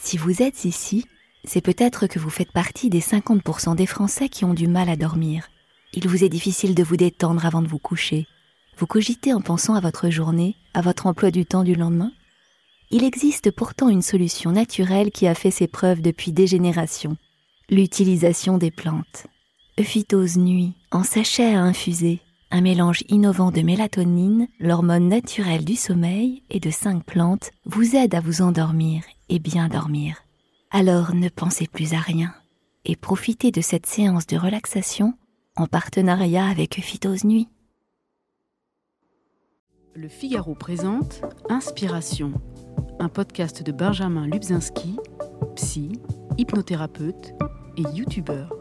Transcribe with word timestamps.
Si 0.00 0.16
vous 0.16 0.42
êtes 0.42 0.64
ici, 0.64 1.06
c'est 1.44 1.60
peut-être 1.60 2.06
que 2.06 2.18
vous 2.18 2.30
faites 2.30 2.52
partie 2.52 2.90
des 2.90 3.00
50% 3.00 3.76
des 3.76 3.86
Français 3.86 4.28
qui 4.28 4.44
ont 4.44 4.54
du 4.54 4.66
mal 4.66 4.88
à 4.88 4.96
dormir. 4.96 5.48
Il 5.92 6.08
vous 6.08 6.24
est 6.24 6.28
difficile 6.28 6.74
de 6.74 6.82
vous 6.82 6.96
détendre 6.96 7.46
avant 7.46 7.62
de 7.62 7.68
vous 7.68 7.78
coucher. 7.78 8.26
Vous 8.76 8.86
cogitez 8.86 9.32
en 9.32 9.40
pensant 9.40 9.74
à 9.74 9.80
votre 9.80 10.10
journée, 10.10 10.56
à 10.74 10.80
votre 10.80 11.06
emploi 11.06 11.30
du 11.30 11.46
temps 11.46 11.62
du 11.62 11.74
lendemain 11.74 12.12
Il 12.90 13.04
existe 13.04 13.50
pourtant 13.50 13.88
une 13.88 14.02
solution 14.02 14.50
naturelle 14.50 15.10
qui 15.10 15.26
a 15.26 15.34
fait 15.34 15.52
ses 15.52 15.68
preuves 15.68 16.02
depuis 16.02 16.32
des 16.32 16.46
générations. 16.46 17.16
L'utilisation 17.70 18.58
des 18.58 18.70
plantes. 18.70 19.26
Euphytose 19.78 20.36
nuit, 20.36 20.72
en 20.90 21.04
sachet 21.04 21.54
à 21.54 21.62
infuser, 21.62 22.20
un 22.54 22.60
mélange 22.60 23.02
innovant 23.08 23.50
de 23.50 23.62
mélatonine, 23.62 24.46
l'hormone 24.60 25.08
naturelle 25.08 25.64
du 25.64 25.74
sommeil, 25.74 26.44
et 26.50 26.60
de 26.60 26.70
cinq 26.70 27.02
plantes 27.02 27.50
vous 27.64 27.96
aide 27.96 28.14
à 28.14 28.20
vous 28.20 28.42
endormir 28.42 29.02
et 29.28 29.40
bien 29.40 29.66
dormir. 29.66 30.18
Alors 30.70 31.16
ne 31.16 31.28
pensez 31.28 31.66
plus 31.66 31.94
à 31.94 31.98
rien 31.98 32.32
et 32.84 32.94
profitez 32.94 33.50
de 33.50 33.60
cette 33.60 33.86
séance 33.86 34.28
de 34.28 34.36
relaxation 34.36 35.14
en 35.56 35.66
partenariat 35.66 36.46
avec 36.46 36.74
Phytose 36.80 37.24
Nuit. 37.24 37.48
Le 39.96 40.06
Figaro 40.06 40.54
présente 40.54 41.22
Inspiration, 41.48 42.34
un 43.00 43.08
podcast 43.08 43.64
de 43.64 43.72
Benjamin 43.72 44.28
Lubzinski, 44.28 44.96
psy, 45.56 46.00
hypnothérapeute 46.38 47.34
et 47.76 47.96
youtubeur. 47.96 48.56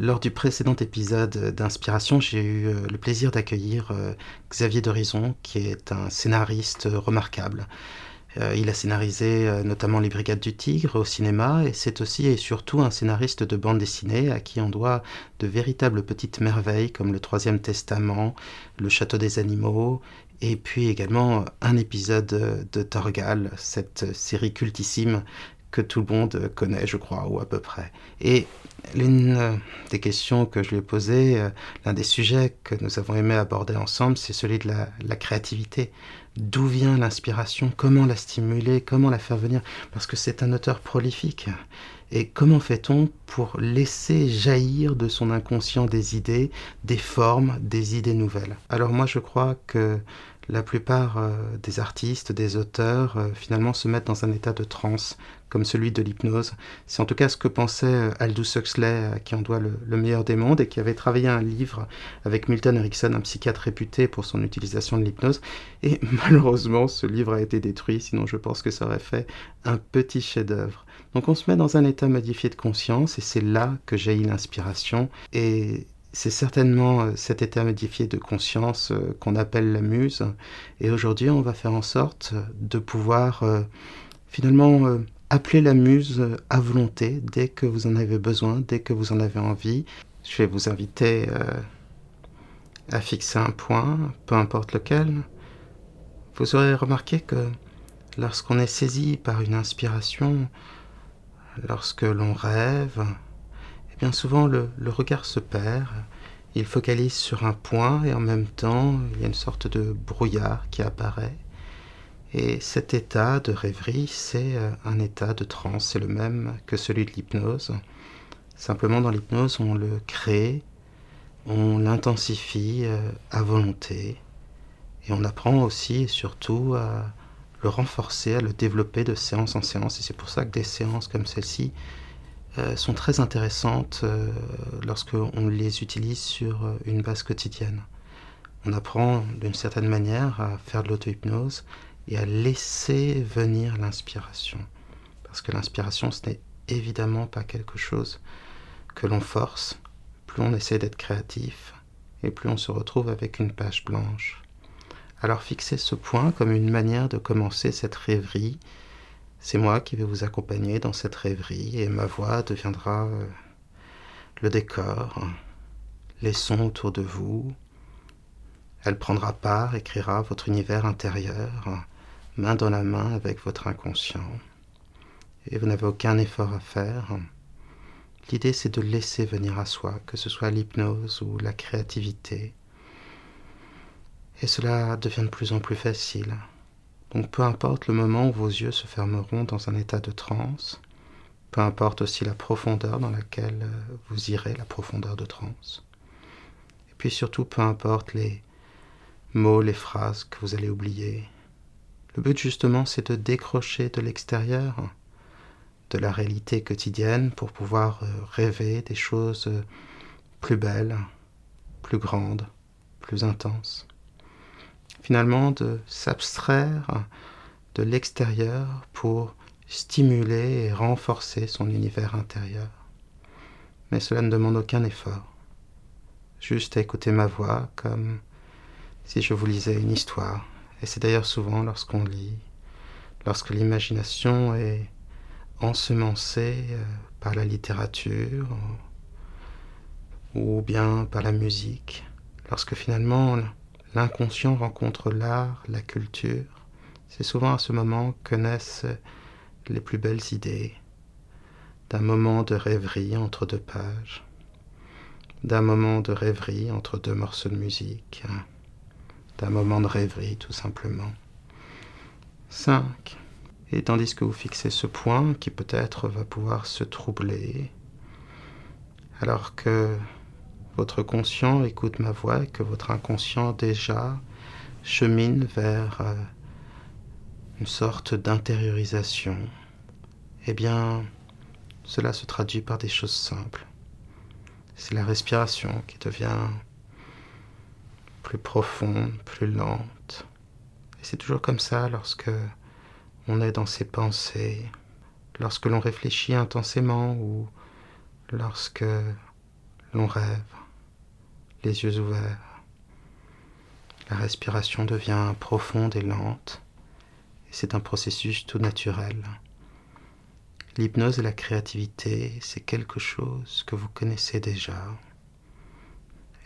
Lors 0.00 0.18
du 0.18 0.30
précédent 0.30 0.74
épisode 0.76 1.54
d'Inspiration, 1.54 2.20
j'ai 2.20 2.42
eu 2.42 2.68
euh, 2.68 2.86
le 2.90 2.96
plaisir 2.96 3.30
d'accueillir 3.30 3.90
euh, 3.90 4.14
Xavier 4.50 4.80
Dorison, 4.80 5.34
qui 5.42 5.58
est 5.58 5.92
un 5.92 6.08
scénariste 6.08 6.88
remarquable. 6.90 7.68
Euh, 8.38 8.54
il 8.56 8.70
a 8.70 8.72
scénarisé 8.72 9.62
notamment 9.62 10.00
Les 10.00 10.08
Brigades 10.08 10.40
du 10.40 10.56
Tigre 10.56 10.96
au 10.96 11.04
cinéma 11.04 11.64
et 11.66 11.74
c'est 11.74 12.00
aussi 12.00 12.26
et 12.26 12.38
surtout 12.38 12.80
un 12.80 12.90
scénariste 12.90 13.42
de 13.42 13.56
bande 13.58 13.76
dessinée 13.76 14.30
à 14.30 14.40
qui 14.40 14.62
on 14.62 14.70
doit 14.70 15.02
de 15.38 15.46
véritables 15.46 16.02
petites 16.02 16.40
merveilles 16.40 16.92
comme 16.92 17.12
Le 17.12 17.20
Troisième 17.20 17.60
Testament, 17.60 18.34
Le 18.78 18.88
Château 18.88 19.18
des 19.18 19.38
Animaux 19.38 20.00
et 20.40 20.56
puis 20.56 20.88
également 20.88 21.44
un 21.60 21.76
épisode 21.76 22.68
de 22.72 22.82
Torgal, 22.82 23.50
cette 23.58 24.14
série 24.14 24.54
cultissime 24.54 25.24
que 25.70 25.80
tout 25.80 26.00
le 26.00 26.06
monde 26.14 26.50
connaît, 26.54 26.86
je 26.86 26.96
crois, 26.96 27.26
ou 27.28 27.40
à 27.40 27.48
peu 27.48 27.60
près. 27.60 27.92
Et 28.20 28.46
l'une 28.94 29.60
des 29.90 30.00
questions 30.00 30.46
que 30.46 30.62
je 30.62 30.70
lui 30.70 30.76
ai 30.78 30.82
posées, 30.82 31.40
euh, 31.40 31.50
l'un 31.84 31.92
des 31.92 32.02
sujets 32.02 32.56
que 32.64 32.74
nous 32.80 32.98
avons 32.98 33.14
aimé 33.14 33.34
aborder 33.34 33.76
ensemble, 33.76 34.16
c'est 34.16 34.32
celui 34.32 34.58
de 34.58 34.68
la, 34.68 35.16
créativité. 35.16 35.90
D'où 36.36 36.66
vient 36.66 36.96
l'inspiration? 36.96 37.72
Comment 37.76 38.06
la 38.06 38.16
stimuler? 38.16 38.80
Comment 38.80 39.10
la 39.10 39.18
faire 39.18 39.36
venir? 39.36 39.60
Parce 39.92 40.06
que 40.06 40.16
c'est 40.16 40.42
un 40.42 40.52
auteur 40.52 40.80
prolifique. 40.80 41.48
Et 42.12 42.26
comment 42.26 42.60
fait-on 42.60 43.08
pour 43.26 43.56
laisser 43.60 44.28
jaillir 44.28 44.96
de 44.96 45.08
son 45.08 45.30
inconscient 45.30 45.86
des 45.86 46.16
idées, 46.16 46.50
des 46.82 46.96
formes, 46.96 47.58
des 47.60 47.96
idées 47.96 48.14
nouvelles? 48.14 48.56
Alors 48.68 48.90
moi 48.90 49.06
je 49.06 49.20
crois 49.20 49.56
que 49.68 50.00
la 50.48 50.64
plupart 50.64 51.18
euh, 51.18 51.30
des 51.62 51.78
artistes, 51.78 52.32
des 52.32 52.56
auteurs, 52.56 53.16
euh, 53.16 53.28
finalement 53.34 53.72
se 53.72 53.86
mettent 53.86 54.08
dans 54.08 54.24
un 54.24 54.32
état 54.32 54.52
de 54.52 54.64
transe, 54.64 55.16
comme 55.50 55.64
celui 55.64 55.92
de 55.92 56.00
l'hypnose. 56.02 56.54
C'est 56.86 57.02
en 57.02 57.04
tout 57.04 57.14
cas 57.14 57.28
ce 57.28 57.36
que 57.36 57.48
pensait 57.48 57.86
euh, 57.86 58.10
Aldous 58.18 58.56
Huxley, 58.56 59.10
à 59.12 59.18
qui 59.18 59.34
on 59.34 59.42
doit 59.42 59.60
le, 59.60 59.96
meilleur 59.96 60.24
des 60.24 60.36
mondes, 60.36 60.60
et 60.60 60.68
qui 60.68 60.80
avait 60.80 60.94
travaillé 60.94 61.28
un 61.28 61.42
livre 61.42 61.86
avec 62.24 62.48
Milton 62.48 62.76
Erickson, 62.76 63.12
un 63.14 63.20
psychiatre 63.20 63.62
réputé 63.62 64.08
pour 64.08 64.24
son 64.24 64.42
utilisation 64.42 64.96
de 64.96 65.04
l'hypnose. 65.04 65.42
Et 65.82 66.00
malheureusement, 66.24 66.88
ce 66.88 67.06
livre 67.06 67.34
a 67.34 67.40
été 67.42 67.60
détruit, 67.60 68.00
sinon 68.00 68.26
je 68.26 68.36
pense 68.36 68.62
que 68.62 68.70
ça 68.70 68.86
aurait 68.86 68.98
fait 68.98 69.26
un 69.64 69.76
petit 69.76 70.22
chef-d'œuvre. 70.22 70.86
Donc 71.14 71.28
on 71.28 71.34
se 71.34 71.50
met 71.50 71.56
dans 71.56 71.76
un 71.76 71.84
état 71.84 72.08
modifié 72.08 72.48
de 72.48 72.54
conscience, 72.54 73.18
et 73.18 73.22
c'est 73.22 73.42
là 73.42 73.76
que 73.84 73.96
jaillit 73.96 74.24
l'inspiration. 74.24 75.10
Et 75.32 75.86
c'est 76.12 76.30
certainement 76.30 77.02
euh, 77.02 77.12
cet 77.16 77.42
état 77.42 77.64
modifié 77.64 78.06
de 78.06 78.16
conscience 78.16 78.90
euh, 78.90 79.16
qu'on 79.20 79.36
appelle 79.36 79.72
la 79.72 79.80
muse. 79.80 80.24
Et 80.80 80.90
aujourd'hui, 80.90 81.30
on 81.30 81.40
va 81.40 81.54
faire 81.54 81.72
en 81.72 81.82
sorte 81.82 82.34
de 82.60 82.78
pouvoir 82.78 83.42
euh, 83.42 83.62
finalement 84.28 84.98
appeler 85.30 85.62
la 85.62 85.74
muse 85.74 86.36
à 86.50 86.60
volonté 86.60 87.22
dès 87.32 87.48
que 87.48 87.66
vous 87.66 87.86
en 87.86 87.96
avez 87.96 88.18
besoin, 88.18 88.62
dès 88.66 88.80
que 88.80 88.92
vous 88.92 89.12
en 89.12 89.20
avez 89.20 89.40
envie. 89.40 89.84
Je 90.24 90.36
vais 90.38 90.46
vous 90.46 90.68
inviter 90.68 91.28
à 92.92 93.00
fixer 93.00 93.38
un 93.38 93.50
point, 93.50 94.12
peu 94.26 94.34
importe 94.34 94.72
lequel. 94.72 95.22
Vous 96.36 96.54
aurez 96.54 96.74
remarqué 96.74 97.20
que 97.20 97.48
lorsqu'on 98.18 98.58
est 98.58 98.66
saisi 98.66 99.16
par 99.16 99.40
une 99.40 99.54
inspiration, 99.54 100.48
lorsque 101.68 102.02
l'on 102.02 102.32
rêve, 102.32 103.04
bien 103.98 104.12
souvent 104.12 104.46
le, 104.46 104.70
regard 104.86 105.24
se 105.24 105.40
perd, 105.40 105.86
il 106.54 106.64
focalise 106.64 107.14
sur 107.14 107.44
un 107.44 107.52
point 107.52 108.02
et 108.04 108.14
en 108.14 108.20
même 108.20 108.46
temps 108.46 108.98
il 109.14 109.20
y 109.20 109.24
a 109.24 109.28
une 109.28 109.34
sorte 109.34 109.68
de 109.68 109.92
brouillard 109.92 110.68
qui 110.70 110.82
apparaît. 110.82 111.36
Et 112.32 112.60
cet 112.60 112.94
état 112.94 113.40
de 113.40 113.52
rêverie, 113.52 114.06
c'est 114.06 114.54
euh, 114.54 114.70
un 114.84 115.00
état 115.00 115.34
de 115.34 115.42
transe, 115.42 115.84
c'est 115.84 115.98
le 115.98 116.06
même 116.06 116.56
que 116.66 116.76
celui 116.76 117.04
de 117.04 117.10
l'hypnose. 117.10 117.72
Simplement 118.54 119.00
dans 119.00 119.10
l'hypnose, 119.10 119.58
on 119.58 119.74
le 119.74 120.00
crée, 120.06 120.62
on 121.46 121.78
l'intensifie 121.78 122.82
euh, 122.84 123.10
à 123.32 123.42
volonté, 123.42 124.16
et 125.08 125.12
on 125.12 125.24
apprend 125.24 125.62
aussi 125.62 126.02
et 126.02 126.06
surtout 126.06 126.74
à 126.76 127.12
le 127.62 127.68
renforcer, 127.68 128.36
à 128.36 128.40
le 128.40 128.52
développer 128.52 129.02
de 129.02 129.16
séance 129.16 129.56
en 129.56 129.62
séance. 129.62 129.98
Et 129.98 130.02
c'est 130.02 130.16
pour 130.16 130.28
ça 130.28 130.44
que 130.44 130.52
des 130.52 130.62
séances 130.62 131.08
comme 131.08 131.26
celle-ci 131.26 131.72
euh, 132.58 132.76
sont 132.76 132.94
très 132.94 133.18
intéressantes 133.18 134.04
lorsqu'on 134.86 135.48
les 135.48 135.82
utilise 135.82 136.20
sur 136.20 136.76
une 136.84 137.02
base 137.02 137.24
quotidienne. 137.24 137.82
On 138.66 138.72
apprend 138.72 139.24
d'une 139.40 139.54
certaine 139.54 139.88
manière 139.88 140.40
à 140.40 140.58
faire 140.58 140.82
de 140.82 140.88
l'auto-hypnose 140.88 141.64
et 142.10 142.18
à 142.18 142.26
laisser 142.26 143.22
venir 143.22 143.78
l'inspiration. 143.78 144.58
Parce 145.22 145.40
que 145.40 145.52
l'inspiration, 145.52 146.10
ce 146.10 146.28
n'est 146.28 146.40
évidemment 146.68 147.26
pas 147.26 147.44
quelque 147.44 147.78
chose 147.78 148.20
que 148.94 149.06
l'on 149.06 149.20
force. 149.20 149.78
Plus 150.26 150.42
on 150.42 150.52
essaie 150.52 150.78
d'être 150.78 150.96
créatif, 150.96 151.72
et 152.22 152.30
plus 152.30 152.48
on 152.48 152.56
se 152.56 152.70
retrouve 152.70 153.08
avec 153.08 153.38
une 153.38 153.52
page 153.52 153.84
blanche. 153.84 154.42
Alors 155.22 155.42
fixez 155.42 155.76
ce 155.76 155.94
point 155.94 156.32
comme 156.32 156.52
une 156.52 156.70
manière 156.70 157.08
de 157.08 157.16
commencer 157.16 157.72
cette 157.72 157.96
rêverie 157.96 158.58
c'est 159.42 159.58
moi 159.58 159.80
qui 159.80 159.96
vais 159.96 160.04
vous 160.04 160.22
accompagner 160.22 160.78
dans 160.80 160.92
cette 160.92 161.14
rêverie 161.14 161.80
et 161.80 161.88
ma 161.88 162.04
voix 162.04 162.42
deviendra 162.42 163.06
euh, 163.06 163.26
le 164.42 164.50
décor, 164.50 165.26
les 166.20 166.34
sons 166.34 166.66
autour 166.66 166.92
de 166.92 167.00
vous. 167.00 167.50
Elle 168.84 168.98
prendra 168.98 169.32
part, 169.32 169.74
écrira 169.74 170.20
votre 170.20 170.48
univers 170.48 170.84
intérieur, 170.84 171.86
main 172.40 172.54
dans 172.54 172.70
la 172.70 172.82
main 172.82 173.12
avec 173.12 173.44
votre 173.44 173.68
inconscient. 173.68 174.28
Et 175.46 175.58
vous 175.58 175.66
n'avez 175.66 175.86
aucun 175.86 176.18
effort 176.18 176.52
à 176.52 176.60
faire. 176.60 177.16
L'idée, 178.30 178.52
c'est 178.52 178.74
de 178.74 178.80
laisser 178.80 179.26
venir 179.26 179.58
à 179.58 179.66
soi, 179.66 180.00
que 180.06 180.16
ce 180.16 180.28
soit 180.28 180.50
l'hypnose 180.50 181.22
ou 181.22 181.38
la 181.38 181.52
créativité. 181.52 182.54
Et 184.42 184.46
cela 184.46 184.96
devient 184.96 185.22
de 185.22 185.28
plus 185.28 185.52
en 185.52 185.60
plus 185.60 185.76
facile. 185.76 186.34
Donc 187.10 187.30
peu 187.30 187.42
importe 187.42 187.88
le 187.88 187.94
moment 187.94 188.28
où 188.28 188.32
vos 188.32 188.48
yeux 188.48 188.70
se 188.70 188.86
fermeront 188.86 189.44
dans 189.44 189.68
un 189.68 189.74
état 189.74 189.98
de 189.98 190.12
transe, 190.12 190.80
peu 191.50 191.60
importe 191.60 192.02
aussi 192.02 192.24
la 192.24 192.34
profondeur 192.34 193.00
dans 193.00 193.10
laquelle 193.10 193.62
euh, 193.62 193.96
vous 194.08 194.30
irez, 194.30 194.54
la 194.54 194.64
profondeur 194.64 195.16
de 195.16 195.26
transe. 195.26 195.84
Et 196.90 196.94
puis 196.96 197.10
surtout, 197.10 197.44
peu 197.44 197.62
importe 197.62 198.14
les 198.14 198.42
mots, 199.34 199.60
les 199.60 199.72
phrases 199.72 200.24
que 200.24 200.38
vous 200.40 200.54
allez 200.54 200.70
oublier. 200.70 201.28
Le 202.16 202.22
but 202.22 202.38
justement, 202.38 202.86
c'est 202.86 203.10
de 203.10 203.16
décrocher 203.16 203.88
de 203.88 204.00
l'extérieur, 204.00 204.90
de 205.90 205.98
la 205.98 206.12
réalité 206.12 206.62
quotidienne, 206.62 207.30
pour 207.30 207.52
pouvoir 207.52 208.02
euh, 208.02 208.06
rêver 208.32 208.82
des 208.82 208.94
choses 208.94 209.46
euh, 209.46 209.62
plus 210.40 210.56
belles, 210.56 210.96
plus 211.82 211.98
grandes, 211.98 212.46
plus 213.00 213.24
intenses 213.24 213.86
finalement 215.02 215.50
de 215.50 215.80
s'abstraire 215.86 217.04
de 217.74 217.82
l'extérieur 217.82 218.86
pour 218.92 219.34
stimuler 219.68 220.64
et 220.64 220.72
renforcer 220.72 221.46
son 221.46 221.68
univers 221.68 222.14
intérieur. 222.14 222.68
Mais 223.90 224.00
cela 224.00 224.22
ne 224.22 224.30
demande 224.30 224.56
aucun 224.56 224.84
effort. 224.84 225.26
Juste 226.40 226.76
écouter 226.76 227.12
ma 227.12 227.26
voix 227.26 227.70
comme 227.76 228.20
si 229.04 229.22
je 229.22 229.34
vous 229.34 229.46
lisais 229.46 229.80
une 229.80 229.92
histoire. 229.92 230.44
Et 230.82 230.86
c'est 230.86 231.00
d'ailleurs 231.00 231.26
souvent 231.26 231.62
lorsqu'on 231.62 232.04
lit, 232.04 232.38
lorsque 233.26 233.50
l'imagination 233.50 234.54
est 234.54 234.88
ensemencée 235.60 236.64
euh, 236.70 236.82
par 237.20 237.34
la 237.34 237.44
littérature 237.44 238.48
ou 240.34 240.62
bien 240.62 241.04
par 241.10 241.22
la 241.22 241.32
musique, 241.32 242.04
lorsque 242.48 242.74
finalement 242.74 243.38
l'inconscient 243.94 244.54
rencontre 244.54 245.10
l'art, 245.10 245.62
la 245.68 245.82
culture. 245.82 246.44
C'est 247.08 247.24
souvent 247.24 247.54
à 247.54 247.58
ce 247.58 247.72
moment 247.72 248.14
que 248.24 248.36
naissent 248.36 248.86
les 249.68 249.80
plus 249.80 249.98
belles 249.98 250.32
idées, 250.32 250.74
d'un 251.90 252.00
moment 252.00 252.42
de 252.44 252.54
rêverie 252.54 253.16
entre 253.16 253.46
deux 253.46 253.58
pages, 253.58 254.24
d'un 255.42 255.60
moment 255.60 256.00
de 256.00 256.12
rêverie 256.12 256.70
entre 256.70 256.98
deux 256.98 257.14
morceaux 257.14 257.48
de 257.48 257.56
musique, 257.56 258.22
d'un 259.40 259.50
moment 259.50 259.80
de 259.80 259.86
rêverie 259.86 260.36
tout 260.36 260.52
simplement. 260.52 261.10
5. 262.50 262.84
Et 263.72 263.82
tandis 263.82 264.14
que 264.14 264.24
vous 264.24 264.32
fixez 264.32 264.68
ce 264.68 264.86
point 264.86 265.32
qui 265.34 265.50
peut-être 265.50 266.08
va 266.08 266.24
pouvoir 266.24 266.66
se 266.66 266.84
troubler, 266.84 267.70
alors 269.20 269.54
que 269.54 269.96
votre 270.76 271.02
conscient 271.02 271.64
écoute 271.64 272.00
ma 272.00 272.10
voix 272.10 272.42
et 272.42 272.48
que 272.48 272.62
votre 272.62 272.90
inconscient 272.90 273.52
déjà 273.52 274.20
chemine 274.82 275.44
vers 275.44 276.00
euh, 276.00 276.14
une 277.60 277.66
sorte 277.66 278.14
d'intériorisation, 278.14 279.38
eh 280.46 280.52
bien, 280.52 281.04
cela 281.84 282.12
se 282.12 282.26
traduit 282.26 282.60
par 282.60 282.76
des 282.76 282.88
choses 282.88 283.14
simples. 283.14 283.66
C'est 284.76 284.94
la 284.94 285.04
respiration 285.04 285.82
qui 285.86 285.98
devient 285.98 286.48
plus 288.22 288.38
profonde, 288.38 289.12
plus 289.24 289.50
lente. 289.50 290.26
Et 291.00 291.04
c'est 291.04 291.16
toujours 291.16 291.40
comme 291.40 291.58
ça 291.58 291.88
lorsque 291.88 292.30
on 293.28 293.40
est 293.40 293.52
dans 293.52 293.66
ses 293.66 293.84
pensées, 293.84 294.68
lorsque 295.38 295.66
l'on 295.66 295.80
réfléchit 295.80 296.34
intensément 296.34 297.14
ou 297.14 297.48
lorsque 298.30 298.84
l'on 299.94 300.06
rêve, 300.06 300.42
les 301.64 301.82
yeux 301.82 301.98
ouverts. 301.98 302.38
La 304.08 304.16
respiration 304.16 304.84
devient 304.84 305.34
profonde 305.38 305.94
et 305.96 306.02
lente, 306.02 306.62
et 307.48 307.52
c'est 307.52 307.74
un 307.74 307.80
processus 307.80 308.46
tout 308.46 308.58
naturel. 308.58 309.22
L'hypnose 310.76 311.18
et 311.18 311.22
la 311.22 311.32
créativité, 311.32 312.38
c'est 312.40 312.60
quelque 312.60 313.00
chose 313.00 313.64
que 313.66 313.76
vous 313.76 313.88
connaissez 313.88 314.40
déjà. 314.40 314.96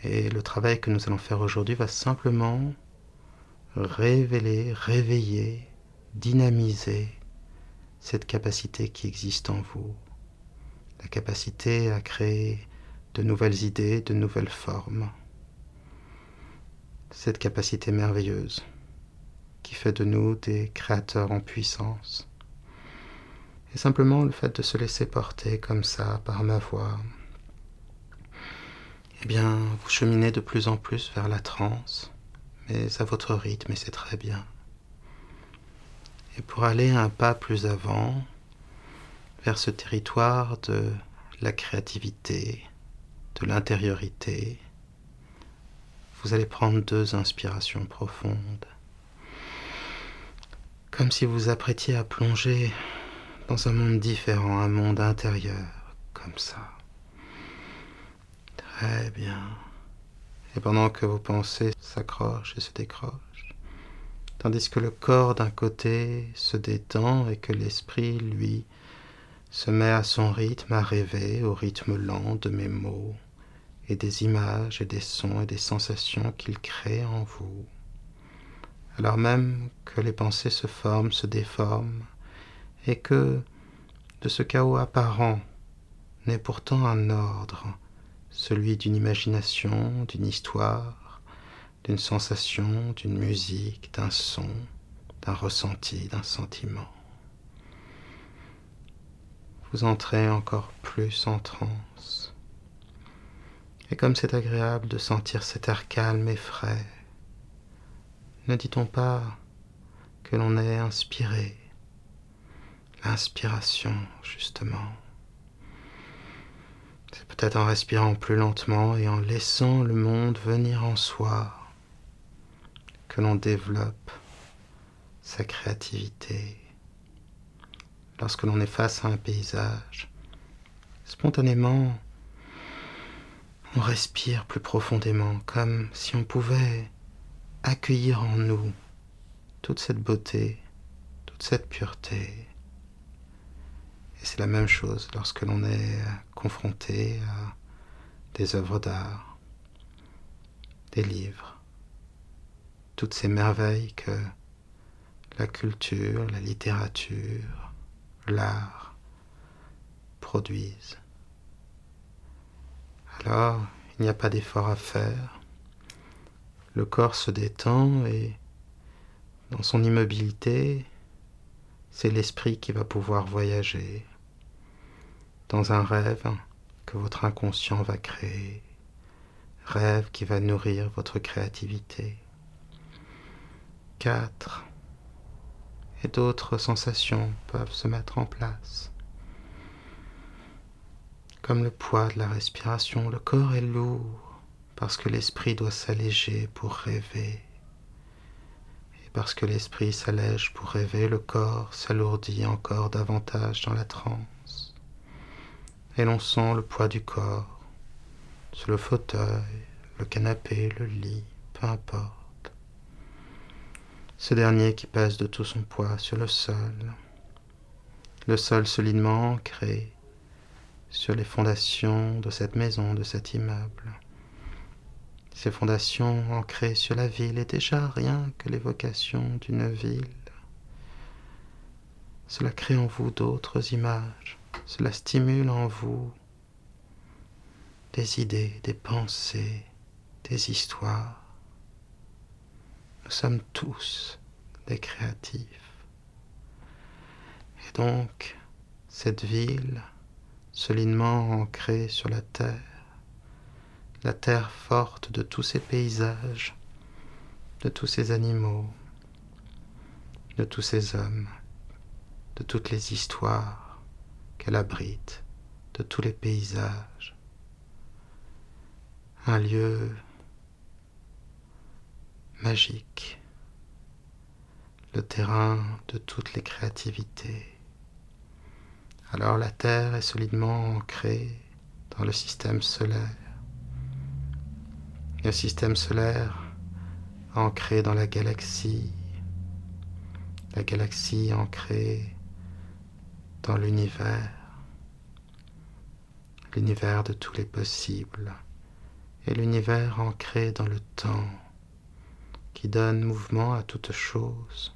Et 0.07 0.29
le 0.29 0.43
travail 0.43 0.79
que 0.79 0.91
nous 0.91 1.07
allons 1.07 1.17
faire 1.17 1.41
aujourd'hui 1.41 1.73
va 1.73 1.87
simplement 1.87 2.73
révéler, 3.75 4.71
réveiller, 4.71 5.67
dynamiser 6.13 7.09
cette 7.99 8.27
capacité 8.27 8.89
qui 8.89 9.07
existe 9.07 9.49
en 9.49 9.61
vous. 9.73 9.95
La 11.01 11.07
capacité 11.07 11.91
à 11.91 12.01
créer 12.01 12.59
de 13.15 13.23
nouvelles 13.23 13.63
idées, 13.63 14.01
de 14.01 14.13
nouvelles 14.13 14.49
formes. 14.49 15.09
Cette 17.09 17.39
capacité 17.39 17.91
merveilleuse 17.91 18.63
qui 19.63 19.73
fait 19.73 19.93
de 19.93 20.03
nous 20.03 20.35
des 20.35 20.69
créateurs 20.75 21.31
en 21.31 21.39
puissance. 21.39 22.29
Et 23.73 23.79
simplement 23.79 24.23
le 24.23 24.31
fait 24.31 24.55
de 24.55 24.61
se 24.61 24.77
laisser 24.77 25.07
porter 25.07 25.59
comme 25.59 25.83
ça 25.83 26.21
par 26.23 26.43
ma 26.43 26.59
voix, 26.59 26.99
eh 29.25 29.27
bien, 29.27 29.57
vous 29.81 29.89
cheminez 29.89 30.31
de 30.31 30.39
plus 30.39 30.67
en 30.67 30.77
plus 30.77 31.11
vers 31.15 31.27
la 31.27 31.39
transe, 31.39 32.11
mais 32.69 32.85
à 33.01 33.03
votre 33.05 33.33
rythme, 33.33 33.71
et 33.71 33.75
c'est 33.75 33.89
très 33.89 34.17
bien. 34.17 34.45
Et 36.37 36.43
pour 36.43 36.63
aller 36.63 36.91
un 36.91 37.09
pas 37.09 37.33
plus 37.33 37.65
avant, 37.65 38.23
vers 39.43 39.57
ce 39.57 39.71
territoire 39.71 40.59
de 40.59 40.93
la 41.41 41.51
créativité, 41.51 42.63
de 43.41 43.47
l'intériorité, 43.47 44.59
vous 46.21 46.35
allez 46.35 46.45
prendre 46.45 46.81
deux 46.81 47.15
inspirations 47.15 47.87
profondes, 47.87 48.67
comme 50.91 51.09
si 51.09 51.25
vous 51.25 51.49
apprêtiez 51.49 51.95
à 51.95 52.03
plonger 52.03 52.71
dans 53.47 53.67
un 53.67 53.73
monde 53.73 53.99
différent, 53.99 54.59
un 54.59 54.69
monde 54.69 54.99
intérieur, 54.99 55.95
comme 56.13 56.37
ça. 56.37 56.74
Très 58.77 59.09
bien. 59.11 59.39
Et 60.53 60.59
pendant 60.59 60.89
que 60.89 61.05
vos 61.05 61.17
pensées 61.17 61.71
s'accrochent 61.79 62.55
et 62.57 62.59
se 62.59 62.73
décrochent, 62.73 63.55
tandis 64.37 64.69
que 64.69 64.81
le 64.81 64.89
corps 64.91 65.33
d'un 65.33 65.49
côté 65.49 66.29
se 66.35 66.57
détend 66.57 67.29
et 67.29 67.37
que 67.37 67.53
l'esprit, 67.53 68.19
lui, 68.19 68.65
se 69.49 69.71
met 69.71 69.91
à 69.91 70.03
son 70.03 70.29
rythme 70.29 70.73
à 70.73 70.81
rêver, 70.81 71.41
au 71.41 71.53
rythme 71.53 71.95
lent 71.95 72.35
de 72.35 72.49
mes 72.49 72.67
mots, 72.67 73.15
et 73.87 73.95
des 73.95 74.23
images 74.23 74.81
et 74.81 74.85
des 74.85 74.99
sons 74.99 75.39
et 75.39 75.45
des 75.45 75.57
sensations 75.57 76.33
qu'il 76.33 76.59
crée 76.59 77.05
en 77.05 77.23
vous. 77.23 77.65
Alors 78.97 79.15
même 79.15 79.69
que 79.85 80.01
les 80.01 80.11
pensées 80.11 80.49
se 80.49 80.67
forment, 80.67 81.13
se 81.13 81.27
déforment, 81.27 82.03
et 82.87 82.99
que 82.99 83.39
de 84.19 84.27
ce 84.27 84.43
chaos 84.43 84.75
apparent 84.75 85.39
naît 86.27 86.39
pourtant 86.39 86.85
un 86.85 87.09
ordre, 87.09 87.77
celui 88.35 88.75
d'une 88.75 88.97
imagination, 88.97 90.05
d'une 90.09 90.27
histoire, 90.27 91.21
d'une 91.85 91.97
sensation, 91.97 92.91
d'une 92.95 93.17
musique, 93.17 93.91
d'un 93.93 94.09
son, 94.09 94.49
d'un 95.21 95.33
ressenti, 95.33 96.09
d'un 96.09 96.21
sentiment. 96.21 96.91
Vous 99.71 99.85
entrez 99.85 100.29
encore 100.29 100.71
plus 100.81 101.27
en 101.27 101.39
transe. 101.39 102.33
Et 103.89 103.95
comme 103.95 104.15
c'est 104.15 104.33
agréable 104.33 104.89
de 104.89 104.97
sentir 104.97 105.43
cet 105.43 105.69
air 105.69 105.87
calme 105.87 106.27
et 106.27 106.35
frais, 106.35 106.85
ne 108.47 108.55
dit-on 108.55 108.85
pas 108.85 109.23
que 110.23 110.35
l'on 110.35 110.57
est 110.57 110.77
inspiré 110.77 111.57
Inspiration, 113.03 113.95
justement. 114.23 115.04
C'est 117.17 117.27
peut-être 117.29 117.55
en 117.55 117.65
respirant 117.65 118.13
plus 118.13 118.35
lentement 118.35 118.97
et 118.97 119.07
en 119.07 119.21
laissant 119.21 119.83
le 119.83 119.95
monde 119.95 120.37
venir 120.37 120.83
en 120.83 120.97
soi 120.97 121.53
que 123.07 123.21
l'on 123.21 123.35
développe 123.35 124.11
sa 125.21 125.45
créativité. 125.45 126.57
Lorsque 128.19 128.43
l'on 128.43 128.59
est 128.59 128.65
face 128.65 129.05
à 129.05 129.07
un 129.07 129.15
paysage, 129.17 130.09
spontanément, 131.05 131.97
on 133.77 133.79
respire 133.79 134.45
plus 134.45 134.59
profondément, 134.59 135.39
comme 135.45 135.87
si 135.93 136.17
on 136.17 136.25
pouvait 136.25 136.91
accueillir 137.63 138.23
en 138.23 138.35
nous 138.35 138.73
toute 139.61 139.79
cette 139.79 140.03
beauté, 140.03 140.59
toute 141.25 141.43
cette 141.43 141.69
pureté, 141.69 142.49
c'est 144.25 144.39
la 144.39 144.47
même 144.47 144.67
chose 144.67 145.07
lorsque 145.13 145.43
l'on 145.43 145.63
est 145.63 145.99
confronté 146.33 147.19
à 147.29 147.55
des 148.33 148.55
œuvres 148.55 148.79
d'art, 148.79 149.37
des 150.93 151.03
livres, 151.03 151.61
toutes 152.95 153.13
ces 153.13 153.27
merveilles 153.27 153.93
que 153.93 154.17
la 155.37 155.45
culture, 155.45 156.25
la 156.31 156.39
littérature, 156.39 157.71
l'art 158.27 158.95
produisent. 160.21 160.97
Alors, 163.19 163.63
il 163.97 164.03
n'y 164.03 164.09
a 164.09 164.13
pas 164.13 164.29
d'effort 164.29 164.69
à 164.69 164.75
faire. 164.75 165.39
Le 166.73 166.85
corps 166.85 167.15
se 167.15 167.31
détend 167.31 168.05
et 168.07 168.35
dans 169.51 169.61
son 169.61 169.83
immobilité, 169.83 170.83
c'est 171.91 172.09
l'esprit 172.09 172.57
qui 172.57 172.71
va 172.71 172.83
pouvoir 172.83 173.25
voyager, 173.25 174.05
dans 175.49 175.71
un 175.71 175.83
rêve 175.83 176.31
que 176.85 176.97
votre 176.97 177.25
inconscient 177.25 177.83
va 177.83 177.97
créer, 177.97 178.63
rêve 179.65 180.09
qui 180.11 180.25
va 180.25 180.39
nourrir 180.39 180.89
votre 180.95 181.19
créativité. 181.19 182.17
4. 183.99 184.65
Et 186.03 186.07
d'autres 186.07 186.57
sensations 186.57 187.31
peuvent 187.47 187.71
se 187.71 187.87
mettre 187.87 188.17
en 188.17 188.25
place. 188.25 188.91
Comme 191.41 191.63
le 191.63 191.71
poids 191.71 192.07
de 192.09 192.19
la 192.19 192.27
respiration, 192.27 193.09
le 193.09 193.19
corps 193.19 193.55
est 193.55 193.61
lourd 193.61 194.41
parce 194.75 194.97
que 194.97 195.09
l'esprit 195.09 195.55
doit 195.55 195.71
s'alléger 195.71 196.49
pour 196.53 196.73
rêver. 196.73 197.41
Et 199.05 199.09
parce 199.13 199.33
que 199.33 199.45
l'esprit 199.45 199.93
s'allège 199.93 200.53
pour 200.53 200.69
rêver, 200.69 201.07
le 201.07 201.19
corps 201.19 201.73
s'alourdit 201.73 202.45
encore 202.45 202.89
davantage 202.89 203.61
dans 203.61 203.73
la 203.73 203.85
transe 203.85 204.34
et 205.97 206.05
l'on 206.05 206.19
sent 206.19 206.53
le 206.55 206.61
poids 206.61 206.87
du 206.87 207.01
corps 207.01 207.59
sur 208.51 208.71
le 208.71 208.77
fauteuil, 208.77 209.65
le 209.99 210.05
canapé, 210.05 210.69
le 210.79 210.85
lit, 210.85 211.23
peu 211.53 211.67
importe. 211.67 212.51
Ce 214.17 214.33
dernier 214.33 214.75
qui 214.75 214.87
pèse 214.87 215.17
de 215.17 215.27
tout 215.27 215.43
son 215.43 215.61
poids 215.61 215.97
sur 215.97 216.17
le 216.17 216.27
sol, 216.27 216.93
le 218.27 218.37
sol 218.37 218.65
solidement 218.65 219.33
ancré 219.33 219.91
sur 220.89 221.15
les 221.15 221.25
fondations 221.25 222.19
de 222.19 222.29
cette 222.29 222.55
maison, 222.55 222.93
de 222.93 223.03
cet 223.03 223.33
immeuble. 223.33 223.93
Ces 225.33 225.51
fondations 225.51 226.23
ancrées 226.31 226.75
sur 226.75 226.95
la 226.95 227.07
ville 227.07 227.37
est 227.37 227.51
déjà 227.51 227.89
rien 227.89 228.31
que 228.37 228.49
l'évocation 228.49 229.37
d'une 229.41 229.69
ville. 229.69 230.07
cela 232.27 232.51
crée 232.51 232.77
en 232.77 232.87
vous 232.87 233.11
d'autres 233.11 233.73
images, 233.73 234.39
cela 234.65 234.91
stimule 234.91 235.49
en 235.49 235.67
vous 235.67 236.11
des 237.93 238.19
idées, 238.19 238.59
des 238.63 238.73
pensées, 238.73 239.63
des 240.25 240.49
histoires. 240.51 241.21
Nous 243.03 243.11
sommes 243.11 243.39
tous 243.53 244.19
des 244.67 244.79
créatifs. 244.79 245.85
Et 247.67 247.71
donc, 247.73 248.37
cette 248.89 249.23
ville, 249.23 249.81
solidement 250.51 251.31
ancrée 251.31 251.87
sur 251.87 252.09
la 252.09 252.21
terre, 252.21 252.61
la 254.03 254.13
terre 254.13 254.51
forte 254.51 255.11
de 255.11 255.21
tous 255.21 255.43
ces 255.43 255.59
paysages, 255.59 256.55
de 257.61 257.69
tous 257.69 257.87
ces 257.87 258.11
animaux, 258.11 258.69
de 260.37 260.43
tous 260.43 260.61
ces 260.61 260.95
hommes, 260.95 261.27
de 262.35 262.43
toutes 262.43 262.71
les 262.71 262.93
histoires 262.93 263.64
qu'elle 264.45 264.55
abrite, 264.55 265.23
de 265.73 265.81
tous 265.81 266.03
les 266.03 266.13
paysages. 266.13 267.15
Un 269.25 269.39
lieu 269.39 269.89
magique, 272.43 273.19
le 274.93 275.01
terrain 275.01 275.63
de 275.87 275.97
toutes 275.97 276.35
les 276.35 276.43
créativités. 276.43 277.57
Alors 279.11 279.39
la 279.39 279.49
Terre 279.49 279.95
est 279.95 280.01
solidement 280.01 280.75
ancrée 280.75 281.41
dans 281.97 282.05
le 282.05 282.11
système 282.11 282.61
solaire. 282.61 283.17
Le 285.23 285.31
système 285.31 285.75
solaire 285.75 286.39
ancré 287.33 287.81
dans 287.81 287.95
la 287.95 288.05
galaxie 288.05 288.93
la 290.55 290.63
galaxie 290.63 291.33
ancrée 291.33 292.14
dans 293.45 293.57
l'univers, 293.57 294.31
l'univers 296.55 297.03
de 297.03 297.13
tous 297.13 297.37
les 297.37 297.45
possibles, 297.45 298.33
et 299.27 299.35
l'univers 299.35 299.99
ancré 299.99 300.51
dans 300.51 300.65
le 300.65 300.79
temps, 300.95 301.29
qui 302.55 302.69
donne 302.69 303.03
mouvement 303.03 303.53
à 303.53 303.61
toute 303.61 303.91
chose, 303.91 304.75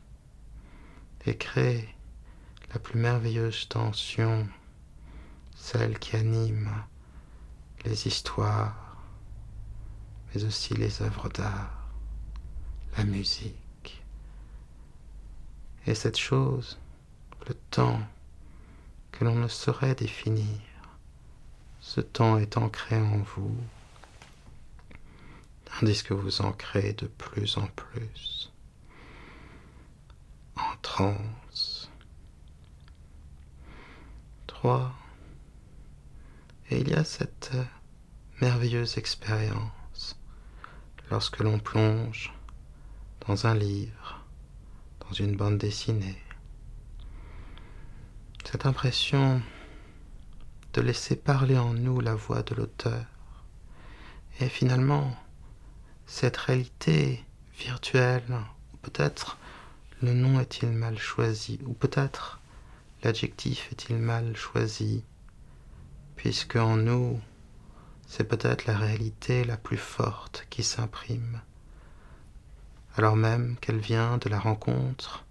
et 1.25 1.35
crée 1.35 1.95
la 2.71 2.79
plus 2.79 2.99
merveilleuse 2.99 3.67
tension, 3.69 4.47
celle 5.55 5.97
qui 5.97 6.15
anime 6.15 6.69
les 7.85 8.05
histoires, 8.05 9.03
mais 10.27 10.43
aussi 10.43 10.75
les 10.75 11.01
œuvres 11.01 11.29
d'art, 11.29 11.89
la 12.97 13.03
musique. 13.03 14.03
Et 15.87 15.95
cette 15.95 16.19
chose, 16.19 16.77
le 17.47 17.55
temps 17.71 17.99
que 19.11 19.25
l'on 19.25 19.35
ne 19.35 19.47
saurait 19.47 19.95
définir, 19.95 20.59
ce 21.79 22.01
temps 22.01 22.37
est 22.37 22.57
ancré 22.57 22.97
en 22.97 23.17
vous, 23.17 23.55
tandis 25.65 26.03
que 26.03 26.13
vous 26.13 26.41
ancrez 26.41 26.93
de 26.93 27.07
plus 27.07 27.57
en 27.57 27.67
plus 27.67 28.51
en 30.55 30.75
transe. 30.81 31.89
3. 34.47 34.93
Et 36.71 36.79
il 36.79 36.89
y 36.89 36.93
a 36.93 37.03
cette 37.03 37.51
merveilleuse 38.41 38.97
expérience 38.97 40.19
lorsque 41.09 41.39
l'on 41.39 41.59
plonge 41.59 42.33
dans 43.25 43.47
un 43.47 43.55
livre 43.55 44.19
une 45.17 45.35
bande 45.35 45.57
dessinée. 45.57 46.17
Cette 48.51 48.65
impression 48.65 49.43
de 50.73 50.81
laisser 50.81 51.15
parler 51.15 51.55
en 51.59 51.71
nous 51.75 51.99
la 51.99 52.15
voix 52.15 52.41
de 52.41 52.55
l'auteur. 52.55 53.05
Et 54.39 54.49
finalement, 54.49 55.15
cette 56.07 56.37
réalité 56.37 57.23
virtuelle, 57.59 58.39
peut-être 58.81 59.37
le 60.01 60.13
nom 60.13 60.39
est-il 60.39 60.69
mal 60.69 60.97
choisi, 60.97 61.59
ou 61.67 61.73
peut-être 61.73 62.39
l'adjectif 63.03 63.71
est-il 63.71 63.97
mal 63.97 64.35
choisi, 64.35 65.03
puisque 66.15 66.55
en 66.55 66.75
nous, 66.75 67.21
c'est 68.07 68.27
peut-être 68.27 68.65
la 68.65 68.75
réalité 68.75 69.43
la 69.43 69.57
plus 69.57 69.77
forte 69.77 70.47
qui 70.49 70.63
s'imprime 70.63 71.39
alors 72.97 73.15
même 73.15 73.57
qu'elle 73.61 73.77
vient 73.77 74.17
de 74.17 74.27
la 74.27 74.39
rencontre 74.39 75.23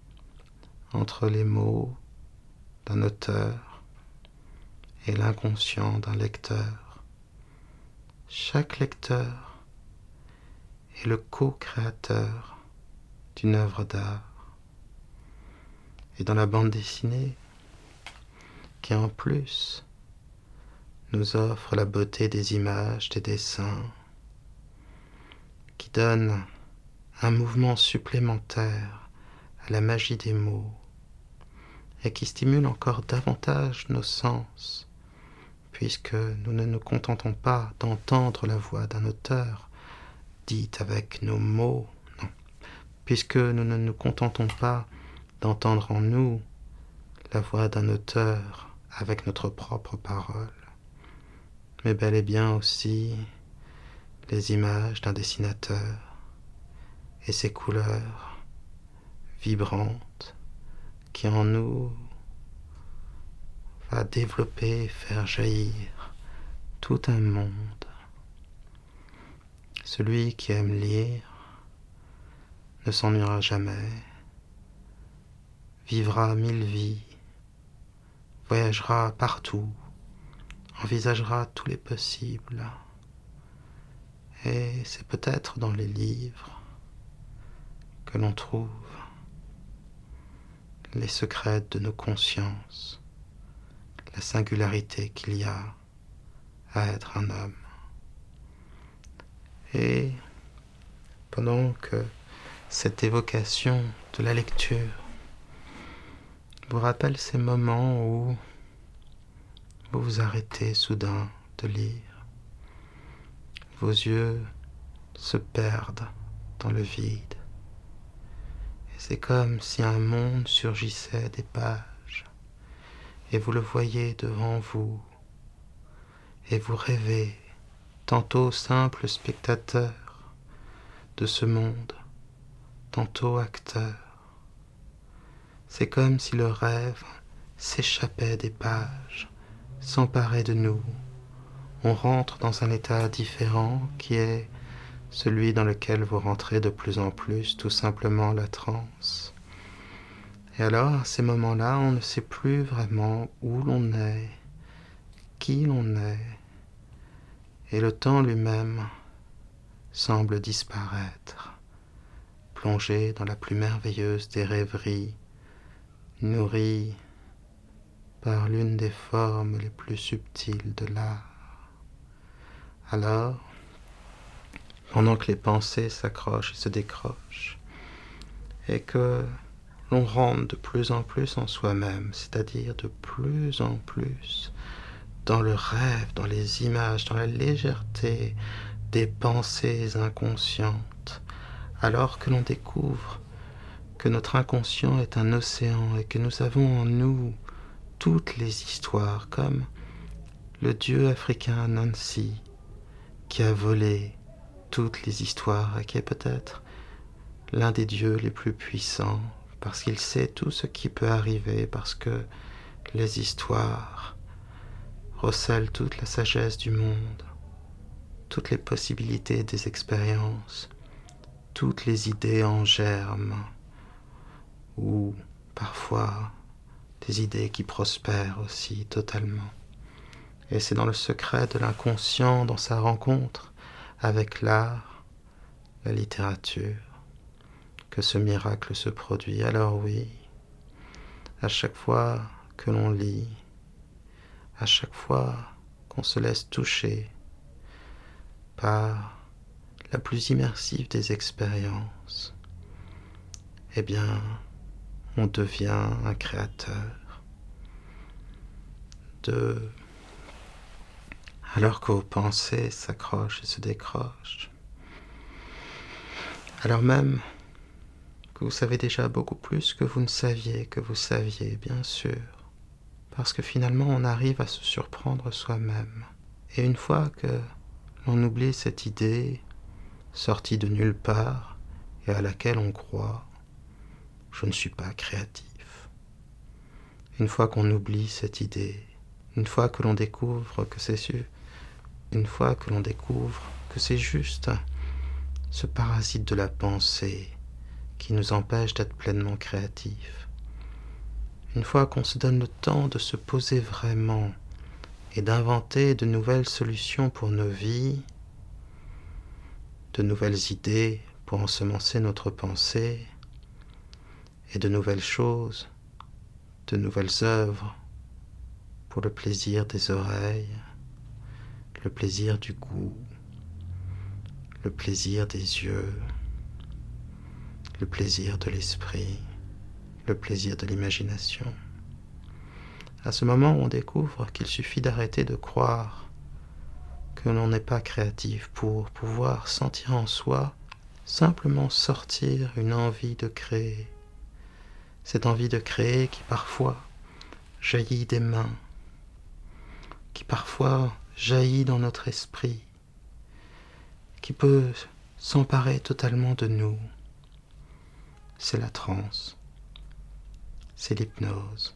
entre 0.93 1.27
les 1.27 1.43
mots 1.43 1.93
d'un 2.89 3.03
auteur 3.03 3.81
et 5.05 5.11
l'inconscient 5.11 5.99
d'un 5.99 6.15
lecteur. 6.15 7.03
Chaque 8.27 8.79
lecteur 8.79 9.59
est 10.95 11.05
le 11.05 11.17
co-créateur 11.17 12.57
d'une 13.35 13.55
œuvre 13.55 13.83
d'art. 13.83 14.23
Et 16.17 16.23
dans 16.23 16.33
la 16.33 16.47
bande 16.47 16.71
dessinée, 16.71 17.35
qui 18.81 18.95
en 18.95 19.07
plus 19.07 19.85
nous 21.13 21.35
offre 21.35 21.75
la 21.75 21.85
beauté 21.85 22.27
des 22.27 22.55
images, 22.55 23.09
des 23.09 23.21
dessins, 23.21 23.83
qui 25.77 25.91
donne 25.91 26.43
un 27.21 27.31
mouvement 27.31 27.75
supplémentaire 27.75 29.09
à 29.67 29.71
la 29.71 29.79
magie 29.79 30.17
des 30.17 30.33
mots 30.33 30.73
et 32.03 32.11
qui 32.11 32.25
stimule 32.25 32.65
encore 32.65 33.01
davantage 33.01 33.87
nos 33.89 34.03
sens, 34.03 34.87
puisque 35.71 36.13
nous 36.13 36.53
ne 36.53 36.65
nous 36.65 36.79
contentons 36.79 37.33
pas 37.33 37.73
d'entendre 37.79 38.47
la 38.47 38.57
voix 38.57 38.87
d'un 38.87 39.05
auteur 39.05 39.69
dite 40.47 40.81
avec 40.81 41.21
nos 41.21 41.37
mots, 41.37 41.87
non, 42.21 42.29
puisque 43.05 43.37
nous 43.37 43.63
ne 43.63 43.77
nous 43.77 43.93
contentons 43.93 44.47
pas 44.47 44.87
d'entendre 45.41 45.91
en 45.91 46.01
nous 46.01 46.41
la 47.33 47.41
voix 47.41 47.69
d'un 47.69 47.89
auteur 47.89 48.75
avec 48.91 49.27
notre 49.27 49.49
propre 49.49 49.97
parole, 49.97 50.49
mais 51.85 51.93
bel 51.93 52.15
et 52.15 52.21
bien 52.21 52.55
aussi 52.55 53.15
les 54.29 54.51
images 54.51 55.01
d'un 55.01 55.13
dessinateur 55.13 55.97
et 57.27 57.31
ces 57.31 57.51
couleurs 57.51 58.37
vibrantes 59.41 60.01
qui 61.19 61.27
en 61.27 61.43
nous 61.43 61.91
va 63.91 64.05
développer, 64.05 64.87
faire 64.87 65.27
jaillir 65.27 66.13
tout 66.79 67.01
un 67.07 67.19
monde. 67.19 67.85
Celui 69.83 70.33
qui 70.35 70.53
aime 70.53 70.79
lire 70.79 71.21
ne 72.85 72.93
s'ennuiera 72.93 73.41
jamais, 73.41 73.89
vivra 75.87 76.35
mille 76.35 76.63
vies, 76.63 77.03
voyagera 78.47 79.11
partout, 79.11 79.69
envisagera 80.81 81.47
tous 81.47 81.67
les 81.67 81.75
possibles. 81.75 82.65
Et 84.45 84.85
c'est 84.85 85.05
peut-être 85.05 85.59
dans 85.59 85.73
les 85.73 85.87
livres 85.87 86.61
que 88.05 88.17
l'on 88.17 88.31
trouve 88.31 88.69
les 90.93 91.07
secrets 91.07 91.63
de 91.71 91.79
nos 91.79 91.91
consciences, 91.91 93.01
la 94.15 94.21
singularité 94.21 95.09
qu'il 95.09 95.35
y 95.35 95.43
a 95.43 95.75
à 96.73 96.87
être 96.87 97.17
un 97.17 97.29
homme. 97.29 97.55
Et 99.73 100.11
pendant 101.31 101.73
que 101.73 102.03
cette 102.69 103.03
évocation 103.03 103.83
de 104.17 104.23
la 104.23 104.33
lecture 104.33 105.03
vous 106.69 106.79
rappelle 106.79 107.17
ces 107.17 107.37
moments 107.37 108.05
où 108.05 108.37
vous 109.91 110.01
vous 110.01 110.21
arrêtez 110.21 110.73
soudain 110.73 111.29
de 111.59 111.67
lire, 111.67 112.25
vos 113.79 113.89
yeux 113.89 114.43
se 115.15 115.37
perdent 115.37 116.07
dans 116.59 116.71
le 116.71 116.81
vide, 116.81 117.28
c'est 118.99 119.17
comme 119.17 119.61
si 119.61 119.81
un 119.81 119.97
monde 119.97 120.49
surgissait 120.49 121.29
des 121.29 121.43
pages, 121.43 122.25
et 123.31 123.39
vous 123.39 123.53
le 123.53 123.61
voyez 123.61 124.13
devant 124.15 124.59
vous, 124.59 125.01
et 126.51 126.59
vous 126.59 126.75
rêvez, 126.75 127.33
tantôt 128.05 128.51
simple 128.51 129.07
spectateur 129.07 129.93
de 131.15 131.25
ce 131.25 131.45
monde, 131.45 131.93
tantôt 132.91 133.37
acteur. 133.37 133.95
C'est 135.69 135.87
comme 135.87 136.19
si 136.19 136.35
le 136.35 136.47
rêve 136.47 137.03
s'échappait 137.55 138.35
des 138.35 138.49
pages, 138.49 139.29
s'emparait 139.79 140.43
de 140.43 140.53
nous. 140.53 140.83
On 141.85 141.93
rentre 141.93 142.37
dans 142.39 142.65
un 142.65 142.69
état 142.69 143.07
différent 143.07 143.81
qui 143.97 144.15
est 144.15 144.49
celui 145.11 145.53
dans 145.53 145.63
lequel 145.63 146.03
vous 146.03 146.19
rentrez 146.19 146.59
de 146.59 146.69
plus 146.69 146.99
en 146.99 147.11
plus, 147.11 147.57
tout 147.57 147.69
simplement 147.69 148.33
la 148.33 148.47
transe. 148.47 149.33
Et 150.57 150.63
alors, 150.63 150.93
à 150.93 151.05
ces 151.05 151.21
moments-là, 151.21 151.77
on 151.79 151.93
ne 151.93 152.01
sait 152.01 152.21
plus 152.21 152.61
vraiment 152.61 153.29
où 153.41 153.61
l'on 153.63 153.93
est, 153.93 154.29
qui 155.39 155.65
l'on 155.65 155.95
est, 155.95 156.19
et 157.71 157.79
le 157.79 157.91
temps 157.91 158.21
lui-même 158.21 158.87
semble 159.91 160.39
disparaître, 160.39 161.53
plongé 162.53 163.13
dans 163.13 163.25
la 163.25 163.35
plus 163.35 163.55
merveilleuse 163.55 164.27
des 164.29 164.43
rêveries, 164.43 165.15
nourri 166.21 166.95
par 168.21 168.49
l'une 168.49 168.75
des 168.75 168.89
formes 168.89 169.57
les 169.59 169.69
plus 169.69 169.97
subtiles 169.97 170.73
de 170.75 170.85
l'art. 170.87 171.69
Alors, 172.91 173.48
pendant 174.91 175.15
que 175.15 175.27
les 175.27 175.35
pensées 175.35 175.89
s'accrochent 175.89 176.53
et 176.53 176.55
se 176.55 176.69
décrochent, 176.69 177.59
et 178.67 178.81
que 178.81 179.23
l'on 179.91 180.05
rentre 180.05 180.47
de 180.47 180.55
plus 180.55 180.91
en 180.91 181.03
plus 181.03 181.37
en 181.37 181.47
soi-même, 181.47 182.09
c'est-à-dire 182.13 182.75
de 182.75 182.87
plus 182.87 183.61
en 183.61 183.75
plus 183.85 184.51
dans 185.25 185.41
le 185.41 185.53
rêve, 185.53 186.07
dans 186.15 186.25
les 186.25 186.63
images, 186.63 187.05
dans 187.05 187.15
la 187.15 187.27
légèreté 187.27 188.35
des 188.91 189.05
pensées 189.05 189.95
inconscientes, 189.95 191.21
alors 191.81 192.17
que 192.19 192.29
l'on 192.29 192.41
découvre 192.41 193.19
que 193.97 194.09
notre 194.09 194.35
inconscient 194.37 194.99
est 194.99 195.17
un 195.17 195.33
océan 195.33 195.97
et 195.97 196.05
que 196.05 196.17
nous 196.17 196.41
avons 196.41 196.81
en 196.81 196.85
nous 196.85 197.33
toutes 197.99 198.37
les 198.37 198.63
histoires, 198.63 199.27
comme 199.29 199.65
le 200.61 200.73
dieu 200.73 201.09
africain 201.09 201.67
Nancy, 201.67 202.33
qui 203.27 203.43
a 203.43 203.53
volé 203.53 204.15
toutes 204.71 205.03
les 205.05 205.21
histoires 205.23 205.79
et 205.79 205.85
qui 205.85 205.97
est 205.97 206.01
peut-être 206.03 206.61
l'un 207.51 207.71
des 207.71 207.85
dieux 207.85 208.15
les 208.15 208.31
plus 208.31 208.53
puissants 208.53 209.21
parce 209.59 209.83
qu'il 209.83 209.99
sait 209.99 210.27
tout 210.27 210.51
ce 210.51 210.67
qui 210.67 210.89
peut 210.89 211.09
arriver, 211.09 211.67
parce 211.67 211.95
que 211.95 212.23
les 212.93 213.19
histoires 213.19 214.17
recèlent 215.17 215.71
toute 215.71 215.97
la 215.97 216.05
sagesse 216.05 216.57
du 216.57 216.71
monde, 216.71 217.23
toutes 218.29 218.49
les 218.51 218.57
possibilités 218.57 219.43
des 219.43 219.67
expériences, 219.67 220.69
toutes 221.53 221.85
les 221.85 222.09
idées 222.09 222.43
en 222.43 222.63
germe, 222.63 223.35
ou 224.77 225.13
parfois 225.55 226.31
des 227.05 227.21
idées 227.21 227.49
qui 227.49 227.63
prospèrent 227.63 228.39
aussi 228.43 228.85
totalement. 228.85 229.51
Et 230.51 230.59
c'est 230.59 230.75
dans 230.75 230.85
le 230.85 230.93
secret 230.93 231.47
de 231.47 231.59
l'inconscient, 231.59 232.45
dans 232.45 232.57
sa 232.57 232.79
rencontre 232.79 233.53
avec 234.01 234.41
l'art, 234.41 235.03
la 235.85 235.91
littérature, 235.91 236.75
que 237.89 238.01
ce 238.01 238.17
miracle 238.17 238.75
se 238.75 238.89
produit. 238.89 239.43
Alors 239.43 239.77
oui, 239.77 240.07
à 241.41 241.47
chaque 241.47 241.75
fois 241.75 242.21
que 242.57 242.71
l'on 242.71 242.91
lit, 242.91 243.27
à 244.59 244.65
chaque 244.65 244.93
fois 244.93 245.35
qu'on 245.87 246.03
se 246.03 246.19
laisse 246.19 246.49
toucher 246.49 247.09
par 248.55 249.17
la 249.91 249.99
plus 249.99 250.29
immersive 250.29 250.87
des 250.89 251.11
expériences, 251.11 252.35
eh 253.75 253.81
bien, 253.81 254.21
on 255.17 255.27
devient 255.27 255.89
un 256.05 256.13
créateur 256.13 256.99
de 259.23 259.69
alors 261.55 261.79
qu'aux 261.79 262.01
pensées 262.01 262.69
s'accrochent 262.71 263.41
et 263.43 263.47
se 263.47 263.61
décrochent. 263.61 264.51
Alors 266.63 266.81
même 266.81 267.19
vous 268.41 268.51
savez 268.51 268.77
déjà 268.77 269.09
beaucoup 269.09 269.35
plus 269.35 269.73
que 269.73 269.83
vous 269.83 269.99
ne 269.99 270.07
saviez 270.07 270.65
que 270.65 270.79
vous 270.79 270.95
saviez, 270.95 271.57
bien 271.57 271.83
sûr, 271.83 272.15
parce 273.11 273.33
que 273.33 273.41
finalement 273.41 273.87
on 273.89 274.05
arrive 274.05 274.39
à 274.39 274.47
se 274.47 274.63
surprendre 274.63 275.31
soi-même. 275.31 276.05
Et 276.55 276.63
une 276.63 276.77
fois 276.77 277.09
que 277.17 277.27
l'on 278.07 278.23
oublie 278.23 278.53
cette 278.53 278.85
idée 278.85 279.41
sortie 280.13 280.57
de 280.57 280.69
nulle 280.69 280.95
part 280.95 281.57
et 282.07 282.11
à 282.11 282.21
laquelle 282.21 282.57
on 282.57 282.71
croit, 282.71 283.25
je 284.31 284.45
ne 284.45 284.53
suis 284.53 284.69
pas 284.69 284.93
créatif. 284.93 285.89
Une 287.19 287.27
fois 287.27 287.49
qu'on 287.49 287.69
oublie 287.69 288.07
cette 288.07 288.39
idée, 288.39 288.81
une 289.35 289.47
fois 289.47 289.67
que 289.67 289.83
l'on 289.83 289.93
découvre 289.93 290.63
que 290.63 290.79
c'est 290.79 290.95
sûr, 290.95 291.25
une 292.11 292.25
fois 292.25 292.55
que 292.55 292.69
l'on 292.69 292.79
découvre 292.79 293.41
que 293.69 293.79
c'est 293.79 293.97
juste 293.97 294.49
ce 295.51 295.67
parasite 295.67 296.27
de 296.27 296.35
la 296.35 296.47
pensée 296.47 297.29
qui 297.97 298.13
nous 298.13 298.33
empêche 298.33 298.73
d'être 298.73 298.95
pleinement 298.95 299.35
créatifs. 299.35 300.27
Une 301.55 301.63
fois 301.63 301.85
qu'on 301.85 302.03
se 302.03 302.17
donne 302.17 302.39
le 302.39 302.47
temps 302.47 302.87
de 302.87 302.99
se 302.99 303.15
poser 303.15 303.59
vraiment 303.59 304.31
et 305.15 305.21
d'inventer 305.21 305.95
de 305.95 306.05
nouvelles 306.05 306.47
solutions 306.47 307.09
pour 307.09 307.29
nos 307.29 307.49
vies, 307.49 308.01
de 309.93 310.03
nouvelles 310.03 310.51
idées 310.51 311.01
pour 311.25 311.41
ensemencer 311.41 311.99
notre 311.99 312.29
pensée, 312.29 313.05
et 314.53 314.59
de 314.59 314.69
nouvelles 314.69 315.01
choses, 315.01 315.67
de 316.67 316.77
nouvelles 316.77 317.23
œuvres 317.23 317.75
pour 318.89 319.01
le 319.01 319.11
plaisir 319.11 319.65
des 319.65 319.91
oreilles, 319.91 320.49
le 321.83 321.89
plaisir 321.89 322.37
du 322.37 322.53
goût, 322.53 322.95
le 324.63 324.71
plaisir 324.71 325.27
des 325.27 325.39
yeux 325.39 325.93
le 327.79 327.85
plaisir 327.85 328.37
de 328.37 328.49
l'esprit, 328.49 329.19
le 330.05 330.15
plaisir 330.15 330.57
de 330.57 330.65
l'imagination. 330.65 331.45
À 333.05 333.13
ce 333.13 333.23
moment, 333.23 333.53
on 333.53 333.69
découvre 333.69 334.29
qu'il 334.33 334.47
suffit 334.47 334.81
d'arrêter 334.81 335.23
de 335.23 335.35
croire 335.35 336.09
que 337.15 337.29
l'on 337.29 337.47
n'est 337.47 337.59
pas 337.61 337.79
créatif 337.79 338.49
pour 338.53 338.89
pouvoir 338.89 339.47
sentir 339.47 339.95
en 339.95 340.07
soi 340.07 340.53
simplement 341.05 341.69
sortir 341.69 342.51
une 342.57 342.73
envie 342.73 343.15
de 343.15 343.27
créer. 343.27 343.87
Cette 345.05 345.25
envie 345.25 345.49
de 345.49 345.57
créer 345.57 346.09
qui 346.09 346.21
parfois 346.23 346.77
jaillit 347.61 348.05
des 348.05 348.19
mains, 348.19 348.53
qui 350.13 350.25
parfois 350.25 350.93
jaillit 351.19 351.65
dans 351.65 351.79
notre 351.79 352.07
esprit, 352.07 352.61
qui 354.21 354.33
peut 354.33 354.71
s'emparer 355.17 355.79
totalement 355.79 356.33
de 356.33 356.47
nous 356.47 356.79
c'est 358.41 358.57
la 358.57 358.69
transe, 358.69 359.37
c'est 360.77 360.97
l'hypnose. 360.97 361.75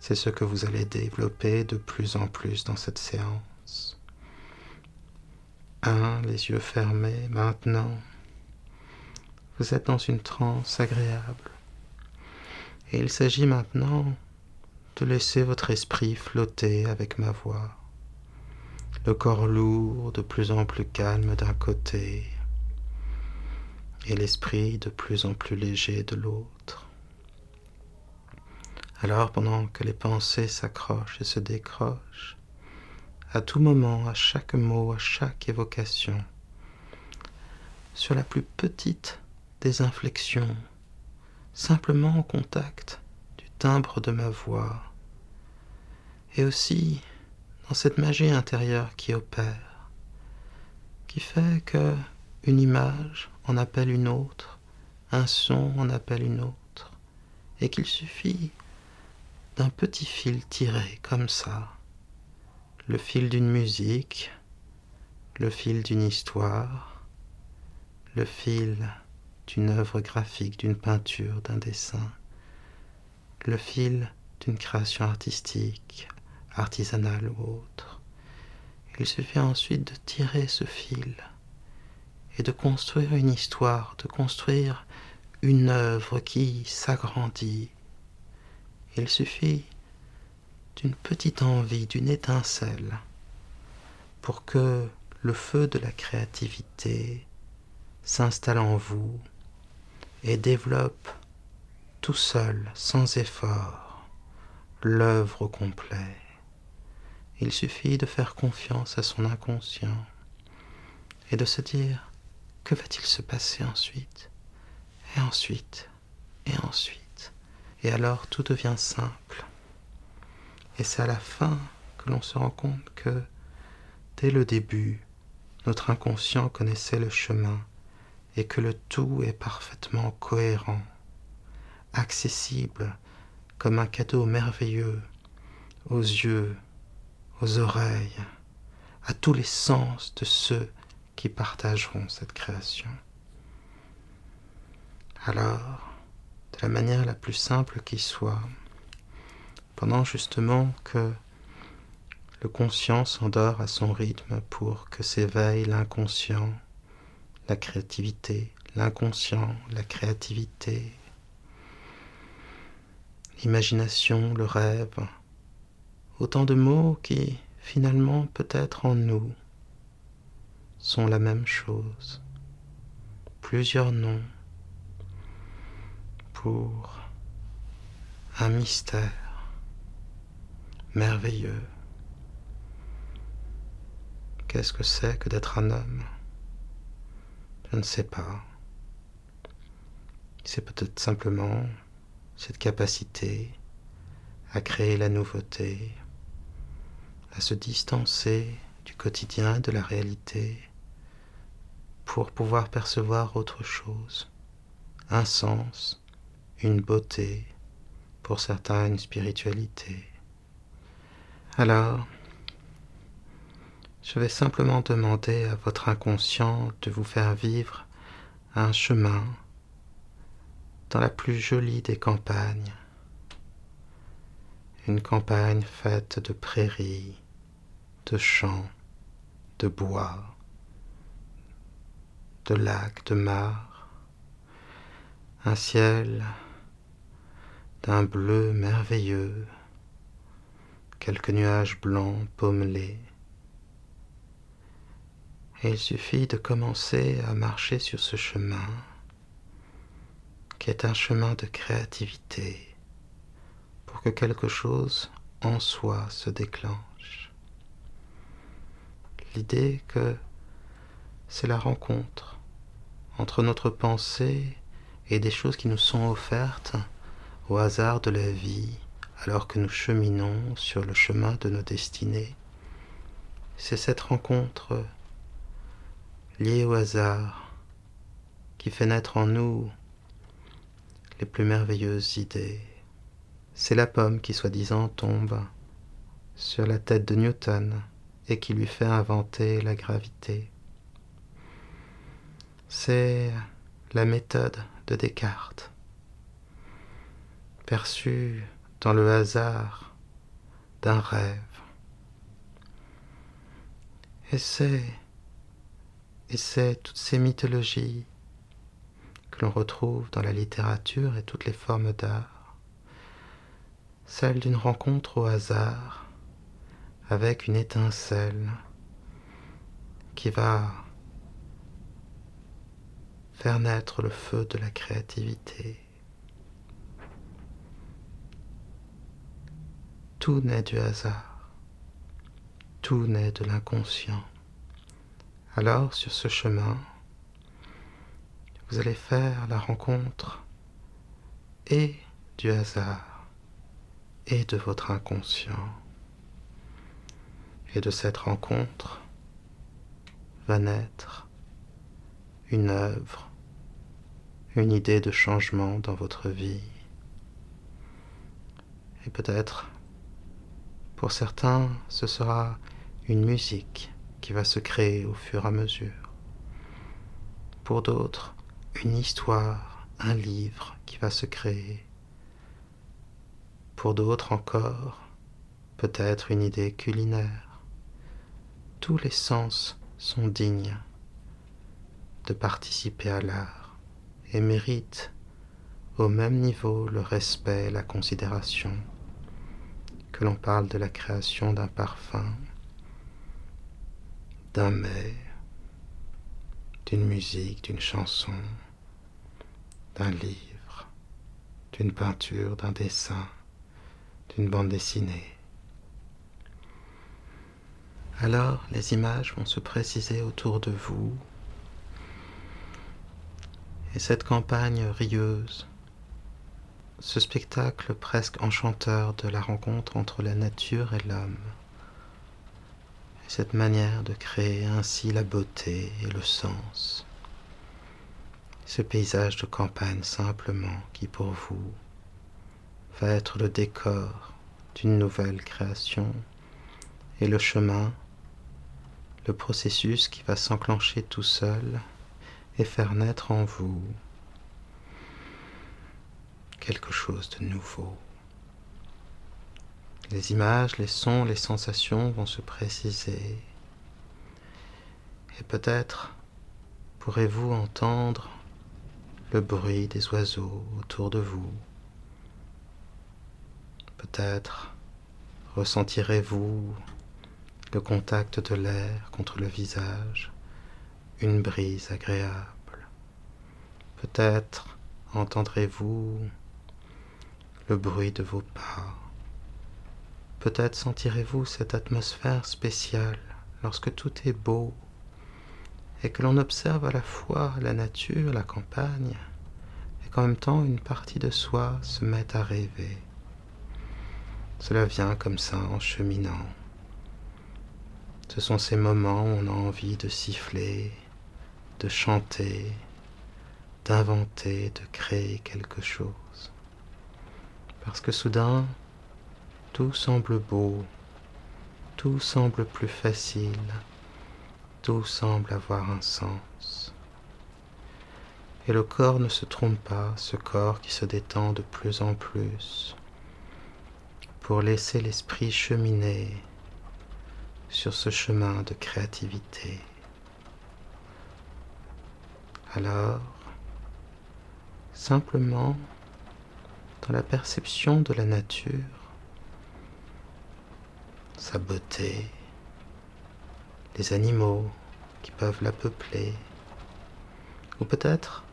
C'est 0.00 0.14
ce 0.14 0.30
que 0.30 0.44
vous 0.44 0.64
allez 0.64 0.86
développer 0.86 1.62
de 1.62 1.76
plus 1.76 2.16
en 2.16 2.26
plus 2.26 2.64
dans 2.64 2.74
cette 2.74 2.98
séance. 2.98 4.00
Un, 5.82 6.22
les 6.22 6.48
yeux 6.48 6.58
fermés, 6.58 7.28
maintenant. 7.28 8.00
Vous 9.58 9.74
êtes 9.74 9.86
dans 9.86 9.98
une 9.98 10.20
transe 10.20 10.80
agréable. 10.80 11.50
Et 12.90 12.98
il 12.98 13.10
s'agit 13.10 13.46
maintenant 13.46 14.06
de 14.96 15.04
laisser 15.04 15.42
votre 15.42 15.70
esprit 15.70 16.16
flotter 16.16 16.86
avec 16.86 17.18
ma 17.18 17.30
voix. 17.30 17.76
Le 19.04 19.14
corps 19.14 19.48
lourd, 19.48 20.12
de 20.12 20.22
plus 20.22 20.52
en 20.52 20.64
plus 20.64 20.84
calme 20.84 21.34
d'un 21.34 21.54
côté, 21.54 22.24
et 24.06 24.14
l'esprit 24.14 24.78
de 24.78 24.90
plus 24.90 25.24
en 25.24 25.34
plus 25.34 25.56
léger 25.56 26.04
de 26.04 26.14
l'autre. 26.14 26.86
Alors 29.00 29.32
pendant 29.32 29.66
que 29.66 29.82
les 29.82 29.92
pensées 29.92 30.46
s'accrochent 30.46 31.20
et 31.20 31.24
se 31.24 31.40
décrochent, 31.40 32.36
à 33.32 33.40
tout 33.40 33.58
moment, 33.58 34.06
à 34.06 34.14
chaque 34.14 34.54
mot, 34.54 34.92
à 34.92 34.98
chaque 34.98 35.48
évocation, 35.48 36.22
sur 37.94 38.14
la 38.14 38.22
plus 38.22 38.42
petite 38.42 39.18
des 39.62 39.82
inflexions, 39.82 40.56
simplement 41.54 42.20
au 42.20 42.22
contact 42.22 43.00
du 43.36 43.50
timbre 43.58 44.00
de 44.00 44.12
ma 44.12 44.28
voix, 44.28 44.80
et 46.36 46.44
aussi 46.44 47.02
dans 47.68 47.74
cette 47.74 47.98
magie 47.98 48.30
intérieure 48.30 48.94
qui 48.96 49.14
opère, 49.14 49.88
qui 51.06 51.20
fait 51.20 51.62
que 51.64 51.94
une 52.44 52.60
image 52.60 53.30
en 53.44 53.56
appelle 53.56 53.90
une 53.90 54.08
autre, 54.08 54.58
un 55.12 55.26
son 55.26 55.72
en 55.78 55.90
appelle 55.90 56.22
une 56.22 56.40
autre, 56.40 56.92
et 57.60 57.68
qu'il 57.68 57.86
suffit 57.86 58.50
d'un 59.56 59.68
petit 59.68 60.06
fil 60.06 60.44
tiré 60.46 60.98
comme 61.02 61.28
ça, 61.28 61.68
le 62.88 62.98
fil 62.98 63.28
d'une 63.28 63.50
musique, 63.50 64.32
le 65.36 65.50
fil 65.50 65.82
d'une 65.82 66.02
histoire, 66.02 67.04
le 68.14 68.24
fil 68.24 68.76
d'une 69.46 69.70
œuvre 69.70 70.00
graphique, 70.00 70.58
d'une 70.58 70.76
peinture, 70.76 71.40
d'un 71.42 71.58
dessin, 71.58 72.10
le 73.44 73.56
fil 73.56 74.10
d'une 74.40 74.58
création 74.58 75.04
artistique, 75.04 76.08
artisanale 76.54 77.28
ou 77.28 77.42
autre. 77.42 78.00
Il 78.98 79.06
suffit 79.06 79.38
ensuite 79.38 79.92
de 79.92 79.96
tirer 80.06 80.46
ce 80.46 80.64
fil 80.64 81.16
et 82.38 82.42
de 82.42 82.52
construire 82.52 83.14
une 83.14 83.30
histoire, 83.30 83.96
de 84.02 84.08
construire 84.08 84.86
une 85.42 85.70
œuvre 85.70 86.20
qui 86.20 86.64
s'agrandit. 86.66 87.70
Il 88.96 89.08
suffit 89.08 89.64
d'une 90.76 90.94
petite 90.94 91.42
envie, 91.42 91.86
d'une 91.86 92.08
étincelle, 92.08 92.98
pour 94.20 94.44
que 94.44 94.88
le 95.22 95.32
feu 95.32 95.66
de 95.66 95.78
la 95.78 95.90
créativité 95.90 97.26
s'installe 98.04 98.58
en 98.58 98.76
vous 98.76 99.18
et 100.24 100.36
développe 100.36 101.08
tout 102.00 102.14
seul, 102.14 102.70
sans 102.74 103.16
effort, 103.16 104.06
l'œuvre 104.82 105.46
complète. 105.46 106.21
Il 107.42 107.50
suffit 107.50 107.98
de 107.98 108.06
faire 108.06 108.36
confiance 108.36 108.98
à 108.98 109.02
son 109.02 109.24
inconscient 109.24 110.06
et 111.32 111.36
de 111.36 111.44
se 111.44 111.60
dire 111.60 112.08
que 112.62 112.76
va-t-il 112.76 113.04
se 113.04 113.20
passer 113.20 113.64
ensuite? 113.64 114.30
Et 115.16 115.20
ensuite 115.20 115.90
Et 116.46 116.56
ensuite 116.62 117.32
Et 117.82 117.90
alors 117.90 118.28
tout 118.28 118.44
devient 118.44 118.76
simple. 118.76 119.44
Et 120.78 120.84
c'est 120.84 121.02
à 121.02 121.08
la 121.08 121.18
fin 121.18 121.58
que 121.98 122.10
l'on 122.10 122.22
se 122.22 122.38
rend 122.38 122.50
compte 122.50 122.94
que, 122.94 123.24
dès 124.18 124.30
le 124.30 124.44
début, 124.44 125.00
notre 125.66 125.90
inconscient 125.90 126.48
connaissait 126.48 127.00
le 127.00 127.10
chemin 127.10 127.60
et 128.36 128.46
que 128.46 128.60
le 128.60 128.74
tout 128.88 129.24
est 129.24 129.32
parfaitement 129.32 130.12
cohérent, 130.20 130.80
accessible 131.92 132.96
comme 133.58 133.80
un 133.80 133.86
cadeau 133.86 134.26
merveilleux 134.26 135.02
aux 135.90 135.98
yeux, 135.98 136.56
aux 137.42 137.58
oreilles, 137.58 138.16
à 139.04 139.14
tous 139.14 139.32
les 139.32 139.42
sens 139.42 140.14
de 140.14 140.24
ceux 140.24 140.72
qui 141.16 141.28
partageront 141.28 142.08
cette 142.08 142.32
création. 142.32 142.88
Alors, 145.26 145.92
de 146.52 146.58
la 146.62 146.68
manière 146.68 147.04
la 147.04 147.14
plus 147.14 147.32
simple 147.32 147.80
qui 147.84 147.98
soit, 147.98 148.40
pendant 149.74 150.04
justement 150.04 150.72
que 150.84 151.12
le 152.42 152.48
conscient 152.48 153.04
s'endort 153.04 153.60
à 153.60 153.66
son 153.66 153.92
rythme 153.92 154.40
pour 154.48 154.88
que 154.88 155.02
s'éveille 155.02 155.64
l'inconscient, 155.64 156.52
la 157.48 157.56
créativité, 157.56 158.52
l'inconscient, 158.76 159.56
la 159.72 159.82
créativité, 159.82 160.92
l'imagination, 163.42 164.32
le 164.32 164.44
rêve, 164.44 164.94
autant 166.22 166.44
de 166.44 166.54
mots 166.54 167.00
qui, 167.02 167.36
finalement, 167.58 168.28
peut-être 168.28 168.86
en 168.86 168.94
nous, 168.94 169.32
sont 170.78 171.08
la 171.08 171.18
même 171.18 171.48
chose. 171.48 172.22
Plusieurs 173.40 173.90
noms 173.90 174.22
pour 176.32 176.96
un 178.38 178.50
mystère 178.50 179.50
merveilleux. 180.94 181.64
Qu'est-ce 184.46 184.72
que 184.72 184.84
c'est 184.84 185.18
que 185.18 185.28
d'être 185.28 185.58
un 185.58 185.72
homme? 185.72 186.04
Je 187.72 187.78
ne 187.78 187.82
sais 187.82 188.04
pas. 188.04 188.44
C'est 190.44 190.64
peut-être 190.64 191.00
simplement 191.00 191.66
cette 192.36 192.58
capacité 192.58 193.52
à 194.52 194.60
créer 194.60 194.96
la 194.96 195.08
nouveauté, 195.08 195.92
à 197.32 197.40
se 197.40 197.54
distancer 197.54 198.58
du 198.84 198.94
quotidien 198.94 199.60
de 199.60 199.72
la 199.72 199.82
réalité 199.82 200.58
pour 202.04 202.30
pouvoir 202.30 202.68
percevoir 202.68 203.36
autre 203.36 203.62
chose, 203.62 204.30
un 205.08 205.24
sens, 205.24 206.02
une 206.62 206.80
beauté, 206.80 207.46
pour 208.22 208.40
certains 208.40 208.86
une 208.86 208.98
spiritualité. 208.98 210.04
Alors, 211.56 212.06
je 214.02 214.18
vais 214.18 214.28
simplement 214.28 214.80
demander 214.80 215.44
à 215.44 215.54
votre 215.54 215.88
inconscient 215.88 216.72
de 216.82 216.90
vous 216.90 217.04
faire 217.04 217.34
vivre 217.34 217.86
un 218.54 218.72
chemin 218.72 219.24
dans 220.90 221.00
la 221.00 221.08
plus 221.08 221.38
jolie 221.38 221.82
des 221.82 221.96
campagnes, 221.96 222.72
une 224.86 225.00
campagne 225.00 225.62
faite 225.62 226.18
de 226.18 226.32
prairies, 226.32 227.21
de 228.06 228.18
champs, 228.18 228.68
de 229.58 229.68
bois, 229.68 230.36
de 232.46 232.54
lacs, 232.54 233.06
de 233.06 233.14
mares, 233.14 233.88
un 235.44 235.54
ciel 235.54 236.24
d'un 237.82 238.04
bleu 238.04 238.52
merveilleux 238.52 239.46
quelques 241.04 241.30
nuages 241.30 241.80
blancs 241.80 242.28
pommelés. 242.36 242.96
Et 245.64 245.70
il 245.70 245.78
suffit 245.78 246.28
de 246.28 246.36
commencer 246.36 247.20
à 247.26 247.34
marcher 247.34 247.80
sur 247.80 247.98
ce 247.98 248.14
chemin, 248.14 248.68
qui 250.60 250.70
est 250.70 250.84
un 250.84 250.94
chemin 250.94 251.34
de 251.34 251.46
créativité, 251.46 252.76
pour 253.84 254.00
que 254.02 254.10
quelque 254.10 254.46
chose 254.46 255.10
en 255.40 255.58
soi 255.58 256.06
se 256.08 256.30
déclenche. 256.30 256.91
L'idée 259.34 259.82
que 259.88 260.14
c'est 261.28 261.46
la 261.46 261.58
rencontre 261.58 262.38
entre 263.16 263.42
notre 263.42 263.70
pensée 263.70 264.56
et 265.08 265.20
des 265.20 265.30
choses 265.30 265.56
qui 265.56 265.68
nous 265.68 265.78
sont 265.78 266.10
offertes 266.10 266.76
au 267.48 267.56
hasard 267.56 268.02
de 268.02 268.10
la 268.10 268.30
vie, 268.30 268.78
alors 269.24 269.46
que 269.46 269.58
nous 269.58 269.70
cheminons 269.70 270.54
sur 270.56 270.84
le 270.84 270.92
chemin 270.92 271.38
de 271.40 271.48
nos 271.48 271.62
destinées. 271.62 272.34
C'est 273.56 273.78
cette 273.78 274.00
rencontre 274.00 274.84
liée 276.38 276.64
au 276.64 276.74
hasard 276.74 277.54
qui 278.58 278.70
fait 278.70 278.86
naître 278.86 279.16
en 279.16 279.26
nous 279.26 279.70
les 281.20 281.26
plus 281.26 281.44
merveilleuses 281.44 282.18
idées. 282.18 282.60
C'est 283.54 283.74
la 283.74 283.86
pomme 283.86 284.20
qui 284.20 284.34
soi-disant 284.34 284.88
tombe 284.88 285.40
sur 286.34 286.66
la 286.66 286.78
tête 286.78 287.06
de 287.06 287.14
Newton 287.14 287.82
qui 288.38 288.54
lui 288.54 288.66
fait 288.66 288.84
inventer 288.84 289.60
la 289.60 289.74
gravité. 289.74 290.50
C'est 292.68 293.32
la 293.92 294.04
méthode 294.04 294.56
de 294.86 294.96
Descartes, 294.96 295.70
perçue 297.66 298.44
dans 298.80 298.92
le 298.92 299.10
hasard 299.10 299.94
d'un 300.80 301.00
rêve. 301.00 301.38
Et 304.32 304.38
c'est, 304.38 304.84
et 306.30 306.36
c'est 306.36 306.82
toutes 306.82 306.96
ces 306.96 307.18
mythologies 307.18 308.06
que 309.30 309.44
l'on 309.44 309.50
retrouve 309.50 310.10
dans 310.10 310.22
la 310.22 310.32
littérature 310.32 311.16
et 311.16 311.22
toutes 311.22 311.44
les 311.44 311.52
formes 311.52 311.92
d'art, 311.92 312.56
celle 314.06 314.40
d'une 314.40 314.56
rencontre 314.56 315.18
au 315.18 315.24
hasard 315.26 316.06
avec 317.12 317.46
une 317.46 317.56
étincelle 317.56 318.48
qui 320.14 320.30
va 320.30 320.72
faire 323.34 323.60
naître 323.60 324.00
le 324.00 324.08
feu 324.08 324.46
de 324.46 324.56
la 324.56 324.70
créativité. 324.70 325.78
Tout 330.20 330.40
naît 330.40 330.62
du 330.62 330.78
hasard. 330.78 331.50
Tout 332.80 333.06
naît 333.06 333.32
de 333.32 333.44
l'inconscient. 333.44 334.24
Alors, 335.54 335.92
sur 335.92 336.12
ce 336.12 336.28
chemin, 336.28 336.78
vous 338.70 338.78
allez 338.78 338.94
faire 338.94 339.46
la 339.48 339.58
rencontre 339.58 340.42
et 341.66 341.94
du 342.38 342.50
hasard 342.50 343.26
et 344.26 344.46
de 344.46 344.56
votre 344.56 344.90
inconscient. 344.90 345.81
Et 347.74 347.80
de 347.80 347.90
cette 347.90 348.18
rencontre 348.18 349.00
va 350.46 350.58
naître 350.58 351.28
une 352.50 352.68
œuvre, 352.68 353.30
une 354.56 354.72
idée 354.72 355.00
de 355.00 355.10
changement 355.10 355.78
dans 355.78 355.94
votre 355.94 356.28
vie. 356.28 356.60
Et 359.06 359.10
peut-être 359.10 359.70
pour 361.02 361.10
certains, 361.10 361.68
ce 361.88 362.06
sera 362.06 362.58
une 363.08 363.24
musique 363.24 363.92
qui 364.20 364.32
va 364.32 364.44
se 364.44 364.60
créer 364.60 365.04
au 365.04 365.14
fur 365.14 365.44
et 365.44 365.48
à 365.48 365.50
mesure. 365.50 366.12
Pour 367.64 367.82
d'autres, 367.82 368.36
une 368.84 368.96
histoire, 368.96 369.88
un 369.98 370.14
livre 370.14 370.76
qui 370.86 370.98
va 370.98 371.10
se 371.10 371.26
créer. 371.26 371.84
Pour 373.74 373.94
d'autres 373.94 374.32
encore, 374.32 375.00
peut-être 375.76 376.30
une 376.30 376.42
idée 376.42 376.72
culinaire. 376.72 377.51
Tous 378.82 378.98
les 378.98 379.10
sens 379.10 379.78
sont 379.96 380.26
dignes 380.26 380.76
de 382.26 382.32
participer 382.32 383.10
à 383.10 383.20
l'art 383.20 383.78
et 384.32 384.40
méritent 384.40 385.12
au 385.98 386.08
même 386.08 386.40
niveau 386.40 386.88
le 386.88 387.00
respect, 387.00 387.70
la 387.70 387.84
considération, 387.84 388.76
que 390.10 390.24
l'on 390.24 390.34
parle 390.34 390.66
de 390.66 390.78
la 390.78 390.88
création 390.88 391.52
d'un 391.52 391.68
parfum, 391.68 392.34
d'un 394.52 394.72
mets, 394.72 395.14
d'une 396.84 397.06
musique, 397.06 397.62
d'une 397.62 397.78
chanson, 397.78 398.34
d'un 399.94 400.10
livre, 400.10 400.88
d'une 401.74 401.92
peinture, 401.92 402.56
d'un 402.56 402.72
dessin, 402.72 403.28
d'une 404.34 404.50
bande 404.50 404.70
dessinée. 404.70 405.31
Alors 408.22 408.62
les 408.70 408.92
images 408.92 409.34
vont 409.36 409.46
se 409.46 409.58
préciser 409.58 410.22
autour 410.22 410.60
de 410.60 410.70
vous. 410.70 411.12
Et 413.96 413.98
cette 413.98 414.22
campagne 414.22 414.84
rieuse, 414.96 415.66
ce 417.00 417.18
spectacle 417.18 417.94
presque 417.94 418.40
enchanteur 418.40 419.14
de 419.14 419.26
la 419.26 419.40
rencontre 419.40 419.96
entre 419.96 420.22
la 420.22 420.36
nature 420.36 420.94
et 420.94 421.00
l'homme, 421.08 421.36
et 423.26 423.30
cette 423.30 423.54
manière 423.54 424.04
de 424.04 424.14
créer 424.14 424.66
ainsi 424.66 425.10
la 425.10 425.24
beauté 425.24 425.92
et 426.04 426.06
le 426.06 426.22
sens, 426.22 427.04
ce 428.66 428.82
paysage 428.82 429.34
de 429.34 429.46
campagne 429.46 430.04
simplement 430.04 430.80
qui 430.92 431.08
pour 431.08 431.32
vous 431.32 431.72
va 433.00 433.08
être 433.08 433.38
le 433.38 433.48
décor 433.48 434.32
d'une 434.76 434.96
nouvelle 434.96 435.42
création 435.42 436.14
et 437.20 437.26
le 437.26 437.38
chemin 437.38 437.92
le 439.26 439.32
processus 439.32 440.08
qui 440.08 440.22
va 440.24 440.36
s'enclencher 440.36 441.02
tout 441.02 441.22
seul 441.22 441.80
et 442.58 442.64
faire 442.64 442.94
naître 442.94 443.30
en 443.30 443.44
vous 443.44 443.82
quelque 446.60 446.92
chose 446.92 447.30
de 447.30 447.44
nouveau. 447.44 447.96
Les 450.10 450.32
images, 450.32 450.76
les 450.78 450.86
sons, 450.86 451.24
les 451.24 451.36
sensations 451.36 452.10
vont 452.10 452.26
se 452.26 452.40
préciser. 452.40 453.38
Et 455.40 455.42
peut-être 455.44 456.14
pourrez-vous 456.98 457.52
entendre 457.52 458.30
le 459.32 459.40
bruit 459.40 459.88
des 459.88 460.06
oiseaux 460.08 460.64
autour 460.78 461.10
de 461.10 461.18
vous. 461.18 461.52
Peut-être 463.96 464.74
ressentirez-vous 465.56 466.74
le 467.72 467.80
contact 467.80 468.38
de 468.50 468.54
l'air 468.54 469.10
contre 469.12 469.38
le 469.40 469.46
visage, 469.46 470.30
une 471.22 471.40
brise 471.40 471.90
agréable. 471.90 472.86
Peut-être 473.96 474.76
entendrez-vous 475.14 476.18
le 477.68 477.76
bruit 477.76 478.12
de 478.12 478.22
vos 478.22 478.42
pas. 478.42 478.94
Peut-être 480.40 480.74
sentirez-vous 480.74 481.46
cette 481.46 481.74
atmosphère 481.74 482.44
spéciale 482.44 483.18
lorsque 483.62 483.94
tout 483.94 484.12
est 484.26 484.34
beau 484.34 484.74
et 486.02 486.10
que 486.10 486.22
l'on 486.22 486.36
observe 486.36 486.84
à 486.84 486.90
la 486.90 487.00
fois 487.00 487.54
la 487.62 487.72
nature, 487.72 488.34
la 488.34 488.42
campagne, 488.42 489.16
et 490.04 490.10
qu'en 490.10 490.22
même 490.22 490.36
temps 490.36 490.64
une 490.64 490.80
partie 490.80 491.20
de 491.20 491.30
soi 491.30 491.78
se 491.80 492.04
met 492.04 492.36
à 492.36 492.42
rêver. 492.42 492.98
Cela 494.58 494.84
vient 494.84 495.14
comme 495.14 495.38
ça 495.38 495.56
en 495.56 495.80
cheminant. 495.80 496.46
Ce 498.34 498.40
sont 498.40 498.56
ces 498.56 498.76
moments 498.76 499.24
où 499.24 499.40
on 499.42 499.46
a 499.46 499.50
envie 499.50 499.98
de 499.98 500.08
siffler, 500.08 500.90
de 501.80 501.88
chanter, 501.90 502.72
d'inventer, 503.84 504.70
de 504.70 504.80
créer 504.90 505.38
quelque 505.40 505.82
chose. 505.82 506.50
Parce 507.84 508.00
que 508.00 508.10
soudain, 508.10 508.64
tout 509.74 509.92
semble 509.92 510.38
beau, 510.38 510.82
tout 511.98 512.20
semble 512.20 512.64
plus 512.64 512.88
facile, 512.88 513.74
tout 514.80 515.04
semble 515.04 515.52
avoir 515.52 515.90
un 515.90 516.00
sens. 516.00 516.94
Et 518.66 518.72
le 518.72 518.82
corps 518.82 519.20
ne 519.20 519.28
se 519.28 519.44
trompe 519.44 519.78
pas, 519.80 520.14
ce 520.16 520.36
corps 520.36 520.80
qui 520.80 520.90
se 520.90 521.04
détend 521.04 521.52
de 521.52 521.60
plus 521.60 522.00
en 522.00 522.14
plus, 522.14 522.96
pour 524.40 524.62
laisser 524.62 525.02
l'esprit 525.02 525.52
cheminer 525.52 526.34
sur 527.72 527.94
ce 527.94 528.10
chemin 528.10 528.62
de 528.64 528.74
créativité. 528.74 529.80
Alors, 532.74 533.20
simplement, 534.92 535.74
dans 537.00 537.14
la 537.14 537.22
perception 537.22 538.02
de 538.02 538.12
la 538.12 538.26
nature, 538.26 538.74
sa 541.38 541.58
beauté, 541.58 542.30
les 543.96 544.12
animaux 544.12 544.70
qui 545.22 545.30
peuvent 545.30 545.62
la 545.62 545.72
peupler, 545.72 546.34
ou 547.80 547.86
peut-être 547.86 548.44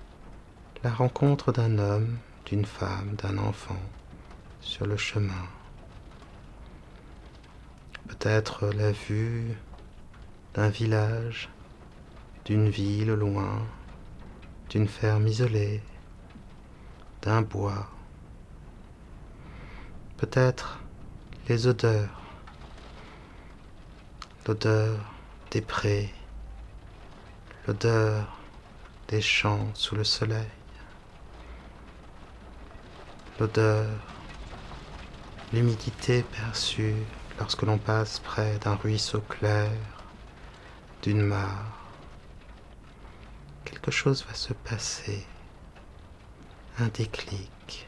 la 0.81 0.91
rencontre 0.91 1.51
d'un 1.51 1.77
homme, 1.77 2.17
d'une 2.45 2.65
femme, 2.65 3.15
d'un 3.17 3.37
enfant 3.37 3.81
sur 4.61 4.87
le 4.87 4.95
chemin 4.95 5.45
peut-être 8.09 8.67
la 8.69 8.91
vue 8.91 9.55
d'un 10.55 10.69
village, 10.69 11.47
d'une 12.43 12.67
ville 12.67 13.11
loin, 13.11 13.61
d'une 14.69 14.87
ferme 14.87 15.27
isolée, 15.27 15.81
d'un 17.21 17.43
bois, 17.43 17.87
peut-être 20.17 20.79
les 21.47 21.67
odeurs, 21.67 22.21
l'odeur 24.47 24.97
des 25.51 25.61
prés, 25.61 26.11
l'odeur 27.67 28.39
des 29.07 29.21
champs 29.21 29.69
sous 29.75 29.95
le 29.95 30.03
soleil, 30.03 30.49
l'odeur, 33.39 33.87
l'humidité 35.53 36.23
perçue 36.23 36.95
lorsque 37.39 37.61
l'on 37.63 37.77
passe 37.77 38.19
près 38.19 38.57
d'un 38.59 38.75
ruisseau 38.75 39.21
clair, 39.21 39.71
d'une 41.01 41.21
mare, 41.21 41.87
quelque 43.63 43.91
chose 43.91 44.25
va 44.27 44.33
se 44.33 44.53
passer, 44.53 45.25
un 46.79 46.87
déclic, 46.87 47.87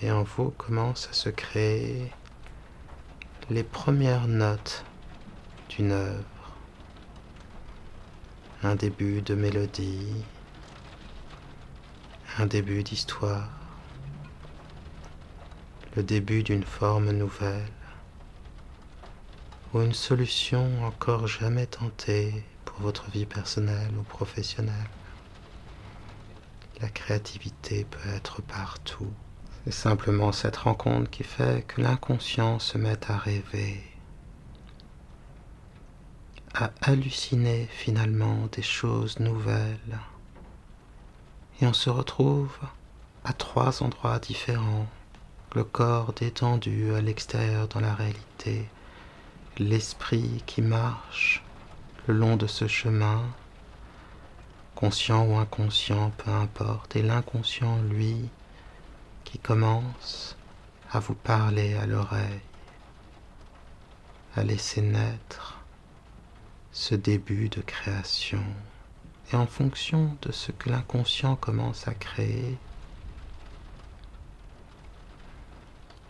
et 0.00 0.10
en 0.10 0.22
vous 0.22 0.50
commencent 0.50 1.08
à 1.10 1.12
se 1.12 1.28
créer 1.28 2.10
les 3.50 3.62
premières 3.62 4.26
notes 4.26 4.84
d'une 5.68 5.92
œuvre, 5.92 6.24
un 8.62 8.76
début 8.76 9.20
de 9.20 9.34
mélodie, 9.34 10.24
un 12.38 12.46
début 12.46 12.82
d'histoire 12.82 13.61
le 15.94 16.02
début 16.02 16.42
d'une 16.42 16.64
forme 16.64 17.10
nouvelle 17.10 17.70
ou 19.74 19.80
une 19.82 19.92
solution 19.92 20.84
encore 20.84 21.26
jamais 21.26 21.66
tentée 21.66 22.44
pour 22.64 22.80
votre 22.80 23.10
vie 23.10 23.26
personnelle 23.26 23.92
ou 23.98 24.02
professionnelle. 24.02 24.90
La 26.80 26.88
créativité 26.88 27.84
peut 27.84 28.08
être 28.08 28.40
partout. 28.42 29.12
C'est 29.64 29.72
simplement 29.72 30.32
cette 30.32 30.56
rencontre 30.56 31.10
qui 31.10 31.24
fait 31.24 31.64
que 31.66 31.80
l'inconscient 31.80 32.58
se 32.58 32.78
met 32.78 32.98
à 33.10 33.16
rêver, 33.16 33.82
à 36.54 36.70
halluciner 36.80 37.68
finalement 37.70 38.48
des 38.50 38.62
choses 38.62 39.20
nouvelles. 39.20 39.98
Et 41.60 41.66
on 41.66 41.74
se 41.74 41.90
retrouve 41.90 42.56
à 43.24 43.32
trois 43.34 43.82
endroits 43.82 44.18
différents 44.18 44.86
le 45.54 45.64
corps 45.64 46.12
détendu 46.14 46.94
à 46.94 47.00
l'extérieur 47.00 47.68
dans 47.68 47.80
la 47.80 47.94
réalité, 47.94 48.68
l'esprit 49.58 50.42
qui 50.46 50.62
marche 50.62 51.42
le 52.06 52.14
long 52.14 52.36
de 52.36 52.46
ce 52.46 52.66
chemin, 52.66 53.22
conscient 54.74 55.24
ou 55.26 55.36
inconscient, 55.36 56.10
peu 56.18 56.30
importe, 56.30 56.96
et 56.96 57.02
l'inconscient, 57.02 57.80
lui, 57.82 58.28
qui 59.24 59.38
commence 59.38 60.36
à 60.90 60.98
vous 61.00 61.14
parler 61.14 61.74
à 61.74 61.86
l'oreille, 61.86 62.40
à 64.36 64.42
laisser 64.42 64.80
naître 64.80 65.58
ce 66.72 66.94
début 66.94 67.48
de 67.48 67.60
création. 67.60 68.42
Et 69.32 69.36
en 69.36 69.46
fonction 69.46 70.16
de 70.22 70.32
ce 70.32 70.50
que 70.52 70.70
l'inconscient 70.70 71.36
commence 71.36 71.86
à 71.86 71.94
créer, 71.94 72.58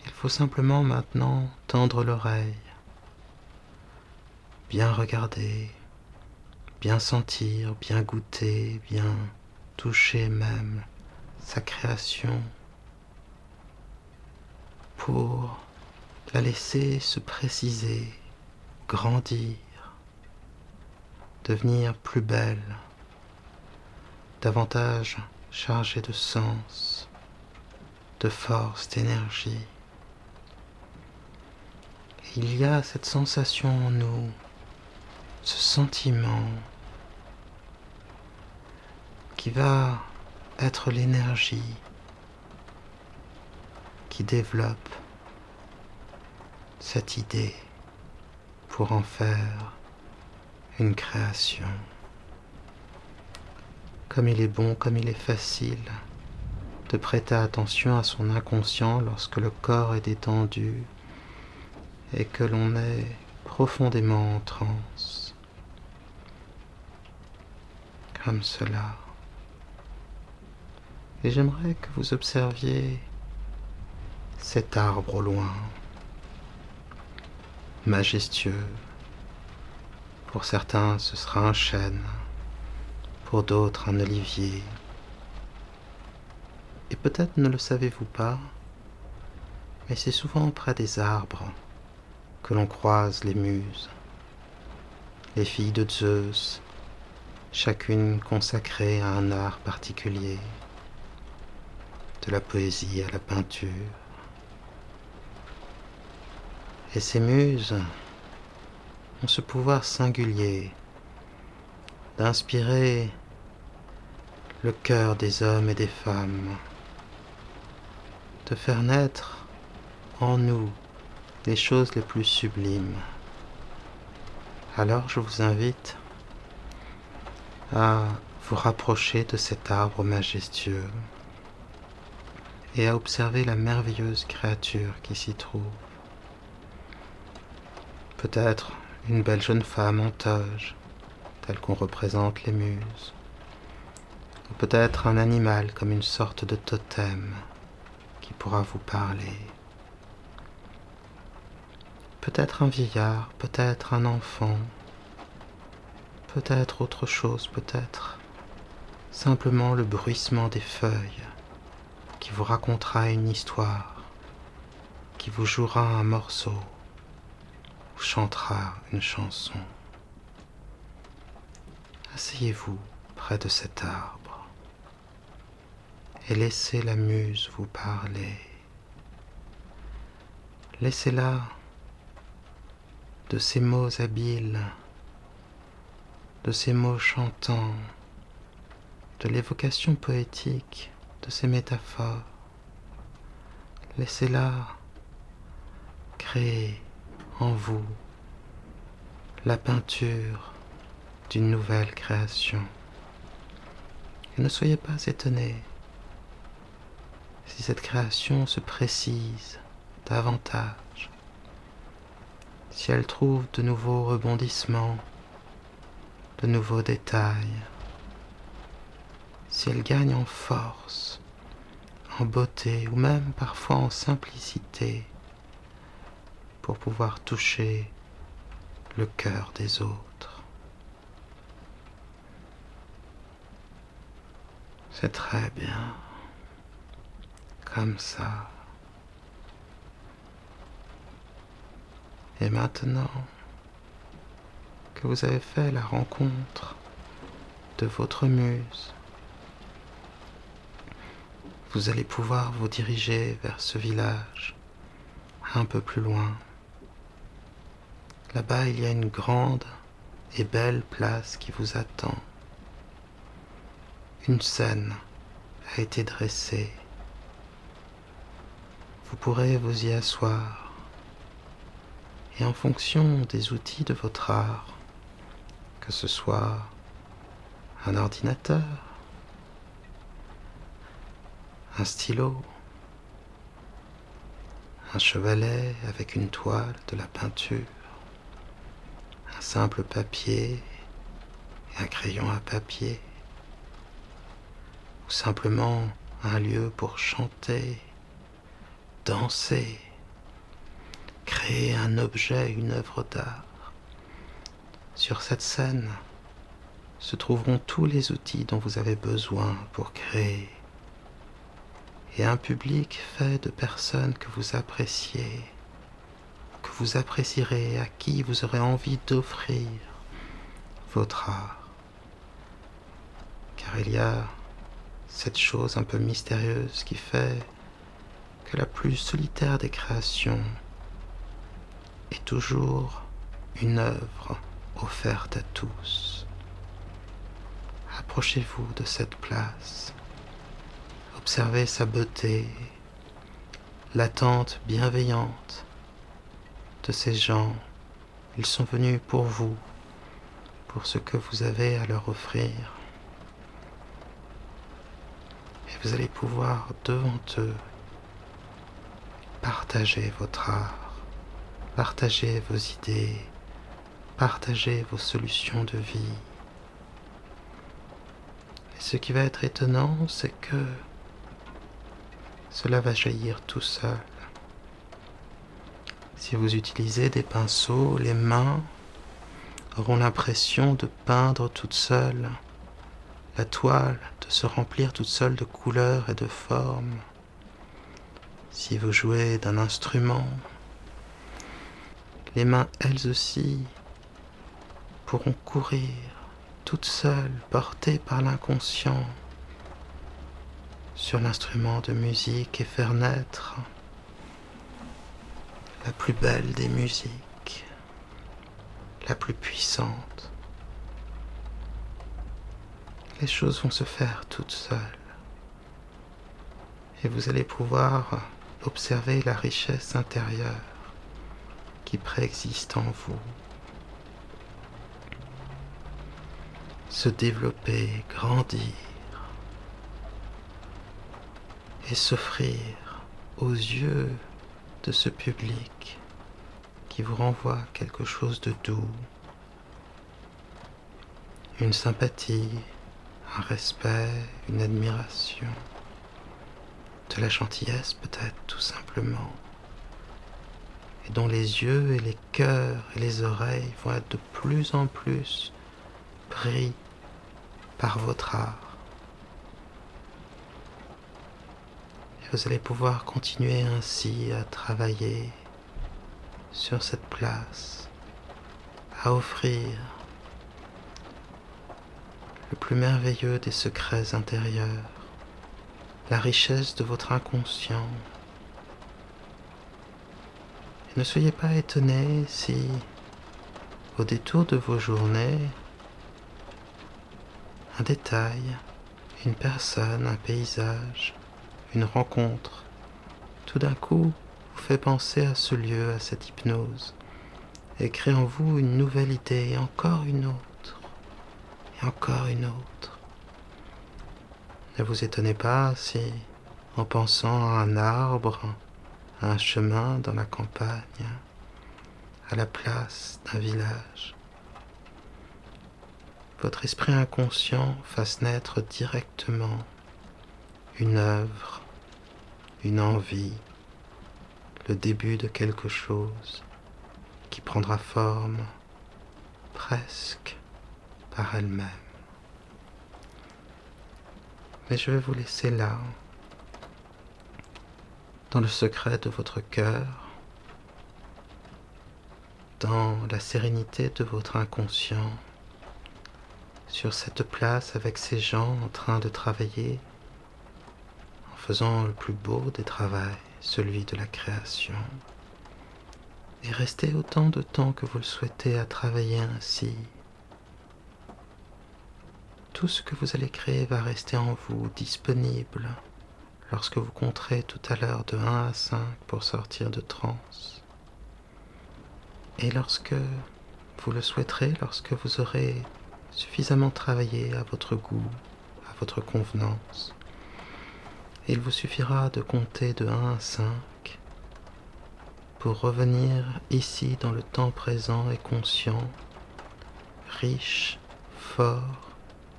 Il 0.05 0.11
faut 0.11 0.29
simplement 0.29 0.83
maintenant 0.83 1.49
tendre 1.67 2.05
l'oreille, 2.05 2.55
bien 4.69 4.93
regarder, 4.93 5.71
bien 6.81 6.99
sentir, 6.99 7.75
bien 7.81 8.03
goûter, 8.03 8.81
bien 8.91 9.17
toucher 9.77 10.29
même 10.29 10.83
sa 11.45 11.61
création 11.61 12.41
pour 14.97 15.59
la 16.35 16.41
laisser 16.41 17.01
se 17.01 17.21
préciser, 17.21 18.09
grandir, 18.89 19.57
devenir 21.45 21.95
plus 21.95 22.21
belle, 22.21 22.77
davantage 24.41 25.19
chargée 25.51 26.01
de 26.01 26.13
sens, 26.13 27.09
de 28.21 28.29
force, 28.29 28.89
d'énergie. 28.89 29.67
Il 32.35 32.59
y 32.59 32.65
a 32.65 32.83
cette 32.83 33.05
sensation 33.05 33.69
en 33.69 33.91
nous, 33.91 34.31
ce 35.43 35.59
sentiment 35.59 36.49
qui 39.37 39.51
va 39.51 39.99
être 40.59 40.91
l'énergie 40.91 41.75
qui 44.09 44.25
développe 44.25 44.89
cette 46.81 47.19
idée 47.19 47.55
pour 48.69 48.93
en 48.93 49.03
faire 49.03 49.75
une 50.79 50.95
création. 50.95 51.69
Comme 54.09 54.29
il 54.29 54.41
est 54.41 54.49
bon, 54.49 54.75
comme 54.75 54.97
il 54.97 55.11
est 55.11 55.13
facile 55.13 55.85
de 56.89 56.97
prêter 56.97 57.35
attention 57.35 57.99
à 57.99 58.03
son 58.03 58.31
inconscient 58.31 59.03
lorsque 59.03 59.37
le 59.37 59.51
corps 59.51 59.95
est 59.95 60.07
détendu 60.07 60.83
et 62.15 62.25
que 62.25 62.45
l'on 62.45 62.77
est 62.77 63.07
profondément 63.45 64.37
en 64.37 64.41
transe. 64.41 65.35
Comme 68.25 68.43
cela. 68.43 68.97
Et 71.25 71.31
j'aimerais 71.31 71.75
que 71.75 71.89
vous 71.97 72.15
observiez 72.15 73.01
cet 74.39 74.77
arbre 74.77 75.15
au 75.15 75.21
loin, 75.21 75.53
majestueux. 77.87 78.67
Pour 80.27 80.45
certains, 80.45 80.99
ce 80.99 81.17
sera 81.17 81.49
un 81.49 81.53
chêne, 81.53 82.01
pour 83.27 83.43
d'autres, 83.43 83.89
un 83.89 84.01
olivier. 84.01 84.63
Et 86.91 86.97
peut-être 86.97 87.37
ne 87.37 87.49
le 87.49 87.59
savez-vous 87.59 88.05
pas, 88.05 88.39
mais 89.89 89.97
c'est 89.97 90.11
souvent 90.11 90.51
près 90.51 90.75
des 90.75 90.99
arbres 90.99 91.53
que 92.43 92.55
l'on 92.55 92.67
croise 92.67 93.25
les 93.25 93.35
muses, 93.35 93.89
les 95.37 95.45
filles 95.45 95.73
de 95.73 95.89
Zeus, 95.89 96.61
chacune 97.53 98.21
consacrée 98.21 99.01
à 99.01 99.09
un 99.09 99.31
art 99.31 99.59
particulier 99.59 100.39
de 102.27 102.33
la 102.33 102.41
poésie 102.41 103.03
à 103.03 103.11
la 103.13 103.19
peinture. 103.19 103.69
Et 106.95 107.01
ces 107.01 107.21
muses 107.21 107.75
ont 109.23 109.29
ce 109.29 109.41
pouvoir 109.41 109.85
singulier 109.85 110.73
d'inspirer 112.19 113.11
le 114.63 114.73
cœur 114.73 115.17
des 115.17 115.43
hommes 115.43 115.71
et 115.71 115.75
des 115.75 115.87
femmes, 115.87 116.57
de 118.51 118.55
faire 118.55 118.83
naître 118.83 119.47
en 120.21 120.39
nous 120.39 120.71
les 121.47 121.57
choses 121.57 121.95
les 121.95 122.03
plus 122.03 122.25
sublimes. 122.25 122.95
Alors 124.77 125.09
je 125.09 125.19
vous 125.19 125.43
invite 125.43 125.97
à 127.75 128.05
vous 128.45 128.57
rapprocher 128.57 129.25
de 129.25 129.37
cet 129.37 129.71
arbre 129.71 130.05
majestueux 130.05 130.89
et 132.77 132.87
à 132.89 132.95
observer 132.95 133.45
la 133.45 133.57
merveilleuse 133.57 134.25
créature 134.25 134.95
qui 135.03 135.15
s'y 135.15 135.35
trouve. 135.35 135.63
Peut-être 138.19 138.73
une 139.09 139.23
belle 139.23 139.43
jeune 139.43 139.63
femme 139.63 140.01
en 140.01 140.11
toge, 140.11 140.77
telle 141.45 141.59
qu'on 141.59 141.75
représente 141.75 142.45
les 142.45 142.53
muses, 142.53 143.13
ou 144.51 144.55
peut-être 144.55 145.09
un 145.09 145.17
animal 145.17 145.73
comme 145.75 145.91
une 145.91 146.03
sorte 146.03 146.45
de 146.45 146.55
totem 146.55 147.35
qui 148.21 148.33
pourra 148.33 148.63
vous 148.63 148.79
parler. 148.79 149.37
Peut-être 152.23 152.63
un 152.63 152.69
vieillard, 152.69 153.31
peut-être 153.39 153.95
un 153.95 154.05
enfant, 154.05 154.57
peut-être 156.33 156.81
autre 156.81 157.05
chose, 157.05 157.49
peut-être 157.49 158.17
simplement 159.11 159.75
le 159.75 159.83
bruissement 159.83 160.47
des 160.47 160.61
feuilles 160.61 161.27
qui 162.21 162.31
vous 162.31 162.45
racontera 162.45 163.11
une 163.11 163.29
histoire, 163.29 164.05
qui 165.19 165.31
vous 165.31 165.45
jouera 165.45 165.83
un 165.83 166.05
morceau 166.05 166.55
ou 167.97 168.01
chantera 168.01 168.77
une 168.93 169.03
chanson. 169.03 169.59
Asseyez-vous 172.15 172.79
près 173.17 173.37
de 173.37 173.49
cet 173.49 173.83
arbre 173.83 174.47
et 176.29 176.37
laissez 176.37 176.83
la 176.83 176.95
muse 176.95 177.51
vous 177.57 177.67
parler. 177.67 178.39
Laissez-la 180.81 181.41
de 183.33 183.39
ces 183.39 183.61
mots 183.61 183.89
habiles, 183.99 184.61
de 186.45 186.53
ces 186.53 186.75
mots 186.75 186.99
chantants, 186.99 187.73
de 189.21 189.29
l'évocation 189.31 189.95
poétique 189.95 190.91
de 191.23 191.31
ces 191.31 191.47
métaphores. 191.47 192.27
Laissez-la 193.97 194.53
créer 196.19 196.79
en 197.41 197.53
vous 197.53 197.87
la 199.47 199.57
peinture 199.57 200.53
d'une 201.31 201.51
nouvelle 201.51 201.95
création. 201.95 202.61
Et 204.37 204.43
ne 204.43 204.51
soyez 204.51 204.77
pas 204.77 205.07
étonnés 205.07 205.57
si 207.47 207.63
cette 207.63 207.81
création 207.81 208.45
se 208.45 208.61
précise 208.61 209.59
davantage, 210.05 211.09
si 212.73 212.91
elle 212.91 213.07
trouve 213.07 213.45
de 213.53 213.63
nouveaux 213.63 214.05
rebondissements, 214.05 214.97
de 216.39 216.47
nouveaux 216.47 216.83
détails, 216.83 217.61
si 219.51 219.69
elle 219.69 219.83
gagne 219.83 220.15
en 220.15 220.25
force, 220.25 221.21
en 222.19 222.25
beauté 222.25 222.89
ou 222.89 222.97
même 222.97 223.33
parfois 223.37 223.77
en 223.77 223.91
simplicité 223.91 225.05
pour 226.63 226.79
pouvoir 226.79 227.21
toucher 227.21 227.91
le 228.97 229.07
cœur 229.07 229.53
des 229.55 229.83
autres. 229.83 230.43
C'est 234.91 235.13
très 235.13 235.51
bien, 235.51 235.95
comme 237.65 237.99
ça. 237.99 238.52
Et 242.43 242.51
maintenant 242.51 243.09
que 244.95 245.07
vous 245.07 245.25
avez 245.25 245.39
fait 245.39 245.71
la 245.71 245.81
rencontre 245.81 246.75
de 247.79 247.87
votre 247.87 248.27
muse, 248.27 248.93
vous 251.71 251.89
allez 251.89 252.03
pouvoir 252.03 252.51
vous 252.51 252.67
diriger 252.67 253.39
vers 253.45 253.61
ce 253.61 253.79
village 253.79 254.57
un 255.55 255.65
peu 255.65 255.81
plus 255.81 256.03
loin. 256.03 256.33
Là-bas, 258.35 258.67
il 258.67 258.81
y 258.81 258.87
a 258.87 258.91
une 258.91 259.09
grande 259.09 259.65
et 260.37 260.43
belle 260.43 260.83
place 260.83 261.37
qui 261.37 261.53
vous 261.53 261.77
attend. 261.77 262.17
Une 264.27 264.41
scène 264.41 264.93
a 265.77 265.81
été 265.81 266.03
dressée. 266.03 266.73
Vous 269.09 269.17
pourrez 269.17 269.59
vous 269.59 269.85
y 269.85 269.93
asseoir 269.93 270.62
et 272.39 272.45
en 272.45 272.53
fonction 272.53 273.21
des 273.29 273.53
outils 273.53 273.85
de 273.85 273.95
votre 273.95 274.31
art, 274.31 274.67
que 275.81 275.93
ce 275.93 276.07
soit 276.07 276.59
un 277.87 277.97
ordinateur, 277.97 278.63
un 281.79 281.85
stylo, 281.85 282.41
un 284.95 284.99
chevalet 284.99 285.75
avec 285.89 286.15
une 286.15 286.29
toile, 286.29 286.75
de 286.89 286.97
la 286.97 287.07
peinture, 287.07 287.67
un 289.37 289.41
simple 289.41 289.83
papier 289.83 290.63
et 291.73 291.83
un 291.83 291.87
crayon 291.87 292.31
à 292.31 292.41
papier, 292.41 293.01
ou 295.07 295.11
simplement 295.11 295.89
un 296.25 296.39
lieu 296.39 296.71
pour 296.77 296.99
chanter, 296.99 297.81
danser, 299.05 299.79
créer 301.25 301.75
un 301.75 301.99
objet, 301.99 302.53
une 302.53 302.73
œuvre 302.73 303.05
d'art. 303.11 303.73
Sur 304.95 305.23
cette 305.23 305.43
scène 305.43 305.89
se 306.99 307.17
trouveront 307.17 307.59
tous 307.67 307.87
les 307.87 308.13
outils 308.13 308.45
dont 308.45 308.59
vous 308.59 308.79
avez 308.79 308.97
besoin 308.97 309.57
pour 309.73 309.93
créer 309.93 310.49
et 312.19 312.25
un 312.25 312.37
public 312.37 313.01
fait 313.17 313.43
de 313.43 313.51
personnes 313.51 314.15
que 314.15 314.29
vous 314.37 314.55
appréciez, 314.55 315.45
que 316.63 316.69
vous 316.79 316.97
apprécierez, 316.97 317.79
à 317.79 317.87
qui 317.87 318.23
vous 318.23 318.45
aurez 318.45 318.59
envie 318.59 318.99
d'offrir 319.07 319.67
votre 320.95 321.31
art. 321.31 321.69
Car 323.57 323.79
il 323.79 323.91
y 323.91 323.99
a 323.99 324.27
cette 325.09 325.39
chose 325.39 325.77
un 325.79 325.85
peu 325.85 325.99
mystérieuse 325.99 326.85
qui 326.85 326.97
fait 326.97 327.39
que 328.45 328.59
la 328.59 328.67
plus 328.67 328.97
solitaire 328.97 329.57
des 329.57 329.71
créations 329.71 330.43
est 332.13 332.25
toujours 332.25 333.03
une 333.61 333.79
œuvre 333.79 334.39
offerte 334.77 335.39
à 335.39 335.43
tous. 335.55 336.27
Approchez-vous 337.99 338.69
de 338.77 338.85
cette 338.85 339.17
place, 339.17 339.93
observez 341.17 341.67
sa 341.67 341.87
beauté, 341.87 342.47
l'attente 343.95 344.61
bienveillante 344.67 345.65
de 346.85 346.93
ces 346.93 347.15
gens. 347.15 347.55
Ils 348.39 348.47
sont 348.47 348.65
venus 348.65 349.01
pour 349.09 349.25
vous, 349.25 349.57
pour 350.69 350.87
ce 350.87 350.99
que 350.99 351.17
vous 351.17 351.43
avez 351.43 351.77
à 351.77 351.87
leur 351.87 352.09
offrir. 352.09 352.51
Et 355.69 355.73
vous 355.83 355.95
allez 355.95 356.09
pouvoir 356.09 356.69
devant 356.85 357.21
eux 357.39 357.55
partager 359.41 360.13
votre 360.19 360.49
art, 360.51 360.82
partager 361.77 362.43
vos 362.51 362.57
idées, 362.57 363.17
partager 364.19 364.85
vos 364.91 364.99
solutions 364.99 365.65
de 365.65 365.79
vie. 365.79 366.15
Et 368.77 368.81
ce 368.81 368.97
qui 368.97 369.13
va 369.13 369.21
être 369.21 369.45
étonnant, 369.45 369.97
c'est 370.09 370.35
que 370.41 370.65
cela 372.51 372.81
va 372.81 372.93
jaillir 372.93 373.41
tout 373.41 373.63
seul. 373.63 373.97
Si 376.17 376.37
vous 376.37 376.55
utilisez 376.55 377.09
des 377.09 377.23
pinceaux, 377.23 377.97
les 377.99 378.15
mains 378.15 378.63
auront 379.79 379.97
l'impression 379.97 380.75
de 380.75 380.87
peindre 381.07 381.49
toutes 381.49 381.75
seules, 381.75 382.29
la 383.39 383.47
toile 383.47 383.99
de 384.21 384.31
se 384.31 384.47
remplir 384.47 384.93
toute 384.93 385.07
seule 385.07 385.35
de 385.35 385.45
couleurs 385.45 386.11
et 386.11 386.15
de 386.15 386.27
formes. 386.27 386.99
Si 388.51 388.77
vous 388.77 388.93
jouez 388.93 389.39
d'un 389.39 389.57
instrument, 389.57 390.27
les 392.35 392.45
mains 392.45 392.69
elles 392.81 393.09
aussi 393.09 393.61
pourront 395.07 395.35
courir 395.45 395.91
toutes 396.65 396.85
seules, 396.87 397.39
portées 397.51 397.99
par 397.99 398.23
l'inconscient, 398.23 399.05
sur 400.95 401.21
l'instrument 401.21 401.81
de 401.81 401.93
musique 401.93 402.61
et 402.61 402.65
faire 402.65 402.95
naître 402.95 403.57
la 405.85 405.93
plus 405.93 406.13
belle 406.13 406.53
des 406.53 406.69
musiques, 406.69 407.65
la 409.09 409.15
plus 409.15 409.35
puissante. 409.35 410.31
Les 413.21 413.27
choses 413.27 413.63
vont 413.63 413.71
se 413.71 413.85
faire 413.85 414.25
toutes 414.29 414.53
seules 414.53 414.79
et 417.05 417.09
vous 417.09 417.29
allez 417.29 417.45
pouvoir 417.45 418.23
observer 418.65 419.23
la 419.23 419.35
richesse 419.35 419.97
intérieure 419.97 420.72
qui 421.93 421.99
préexiste 421.99 422.79
en 422.79 422.91
vous. 422.91 423.19
se 426.89 427.11
développer, 427.11 428.03
grandir 428.09 428.61
et 431.91 431.95
s'offrir 431.95 432.57
aux 433.37 433.53
yeux 433.53 434.11
de 434.85 434.93
ce 434.93 435.11
public 435.11 435.99
qui 436.89 437.03
vous 437.03 437.15
renvoie 437.15 437.61
quelque 437.75 438.07
chose 438.07 438.41
de 438.41 438.55
doux, 438.65 438.89
une 441.61 441.75
sympathie, 441.75 442.59
un 443.37 443.43
respect, 443.43 444.09
une 444.49 444.63
admiration, 444.63 445.49
de 447.15 447.21
la 447.21 447.29
gentillesse 447.29 447.93
peut-être 447.93 448.37
tout 448.47 448.61
simplement, 448.61 449.31
et 451.07 451.11
dont 451.11 451.27
les 451.27 451.63
yeux 451.63 451.95
et 451.95 451.99
les 451.99 452.17
cœurs 452.33 452.83
et 452.97 453.01
les 453.01 453.23
oreilles 453.23 453.73
vont 453.85 453.93
être 453.95 454.11
de 454.11 454.19
plus 454.33 454.75
en 454.75 454.87
plus 454.87 455.53
pris 456.31 456.73
par 457.79 457.99
votre 457.99 458.35
art. 458.35 458.77
Et 462.23 462.27
vous 462.33 462.47
allez 462.47 462.59
pouvoir 462.59 463.05
continuer 463.05 463.63
ainsi 463.63 464.31
à 464.33 464.45
travailler 464.45 465.31
sur 466.53 466.83
cette 466.83 467.05
place, 467.07 467.89
à 469.03 469.13
offrir 469.13 469.69
le 472.51 472.57
plus 472.57 472.77
merveilleux 472.77 473.39
des 473.39 473.51
secrets 473.51 474.15
intérieurs, 474.15 474.85
la 476.11 476.19
richesse 476.19 476.75
de 476.75 476.85
votre 476.85 477.13
inconscient. 477.13 477.89
Ne 480.95 481.05
soyez 481.05 481.33
pas 481.33 481.55
étonnés 481.55 482.25
si, 482.29 482.69
au 483.99 484.05
détour 484.05 484.45
de 484.45 484.57
vos 484.57 484.79
journées, 484.79 485.39
un 487.81 487.83
détail, 487.83 488.43
une 489.25 489.35
personne, 489.35 490.07
un 490.07 490.17
paysage, 490.17 491.15
une 491.75 491.85
rencontre, 491.85 492.65
tout 493.47 493.59
d'un 493.59 493.73
coup 493.73 494.13
vous 494.55 494.63
fait 494.63 494.77
penser 494.77 495.25
à 495.25 495.35
ce 495.35 495.55
lieu, 495.55 495.93
à 495.93 495.99
cette 495.99 496.29
hypnose, 496.29 496.95
et 497.81 497.89
crée 497.89 498.13
en 498.13 498.27
vous 498.27 498.59
une 498.59 498.77
nouvelle 498.77 499.13
idée, 499.13 499.53
et 499.53 499.57
encore 499.57 500.05
une 500.05 500.27
autre, 500.27 500.79
et 501.81 501.87
encore 501.87 502.27
une 502.27 502.45
autre. 502.45 502.99
Ne 504.79 504.85
vous 504.85 505.05
étonnez 505.05 505.33
pas 505.35 505.73
si, 505.75 506.03
en 506.77 506.85
pensant 506.85 507.49
à 507.49 507.63
un 507.63 507.79
arbre, 507.79 508.55
un 509.23 509.39
chemin 509.39 509.99
dans 509.99 510.15
la 510.15 510.25
campagne, 510.25 510.81
à 512.31 512.37
la 512.37 512.47
place 512.47 513.21
d'un 513.25 513.39
village, 513.39 514.15
votre 516.41 516.65
esprit 516.65 516.93
inconscient 516.93 517.77
fasse 517.85 518.21
naître 518.21 518.63
directement 518.63 519.59
une 520.81 520.97
œuvre, 520.97 521.61
une 522.65 522.81
envie, 522.81 523.35
le 524.69 524.75
début 524.75 525.17
de 525.17 525.29
quelque 525.29 525.69
chose 525.69 526.43
qui 527.31 527.41
prendra 527.41 527.79
forme 527.79 528.45
presque 529.55 530.37
par 531.15 531.35
elle-même. 531.37 531.69
Mais 534.69 534.77
je 534.77 534.91
vais 534.91 534.99
vous 534.99 535.15
laisser 535.15 535.51
là, 535.51 535.79
dans 538.33 538.41
le 538.41 538.49
secret 538.49 538.97
de 538.97 539.11
votre 539.11 539.43
cœur, 539.43 539.85
dans 542.61 542.97
la 543.11 543.21
sérénité 543.21 543.91
de 543.91 544.05
votre 544.05 544.37
inconscient, 544.37 545.11
sur 546.67 546.95
cette 546.95 547.25
place 547.25 547.77
avec 547.77 547.99
ces 547.99 548.19
gens 548.19 548.57
en 548.65 548.69
train 548.69 549.01
de 549.01 549.11
travailler, 549.11 549.79
en 551.31 551.37
faisant 551.37 551.85
le 551.85 551.93
plus 551.93 552.15
beau 552.15 552.51
des 552.55 552.65
travails, 552.65 553.19
celui 553.43 553.85
de 553.85 553.97
la 553.97 554.07
création. 554.07 554.81
Et 556.43 556.51
restez 556.53 556.95
autant 556.95 557.29
de 557.29 557.43
temps 557.43 557.73
que 557.73 557.85
vous 557.85 557.99
le 557.99 558.05
souhaitez 558.05 558.59
à 558.59 558.65
travailler 558.65 559.21
ainsi. 559.37 559.77
Tout 562.55 562.67
ce 562.69 562.83
que 562.83 562.95
vous 562.95 563.15
allez 563.15 563.29
créer 563.29 563.67
va 563.67 563.83
rester 563.83 564.17
en 564.17 564.39
vous, 564.49 564.71
disponible, 564.75 565.69
lorsque 566.53 566.77
vous 566.77 566.93
compterez 566.93 567.43
tout 567.43 567.61
à 567.71 567.77
l'heure 567.77 568.05
de 568.05 568.19
1 568.19 568.49
à 568.49 568.53
5 568.53 568.79
pour 569.07 569.25
sortir 569.25 569.71
de 569.71 569.81
transe. 569.81 570.63
Et 572.39 572.51
lorsque 572.51 572.95
vous 573.79 573.91
le 573.91 574.03
souhaiterez, 574.03 574.53
lorsque 574.61 574.93
vous 574.93 575.21
aurez 575.21 575.61
suffisamment 576.11 576.71
travaillé 576.71 577.35
à 577.35 577.43
votre 577.43 577.75
goût, 577.75 578.05
à 578.71 578.75
votre 578.79 579.01
convenance. 579.01 579.95
il 581.27 581.41
vous 581.41 581.51
suffira 581.51 582.11
de 582.11 582.21
compter 582.21 582.75
de 582.75 582.87
1 582.87 583.15
à 583.15 583.21
5 583.21 583.47
pour 585.39 585.61
revenir 585.61 586.41
ici 586.51 586.97
dans 587.01 587.13
le 587.13 587.23
temps 587.23 587.51
présent 587.51 588.11
et 588.11 588.19
conscient, 588.19 588.89
riche, 590.21 590.79
fort 591.17 591.91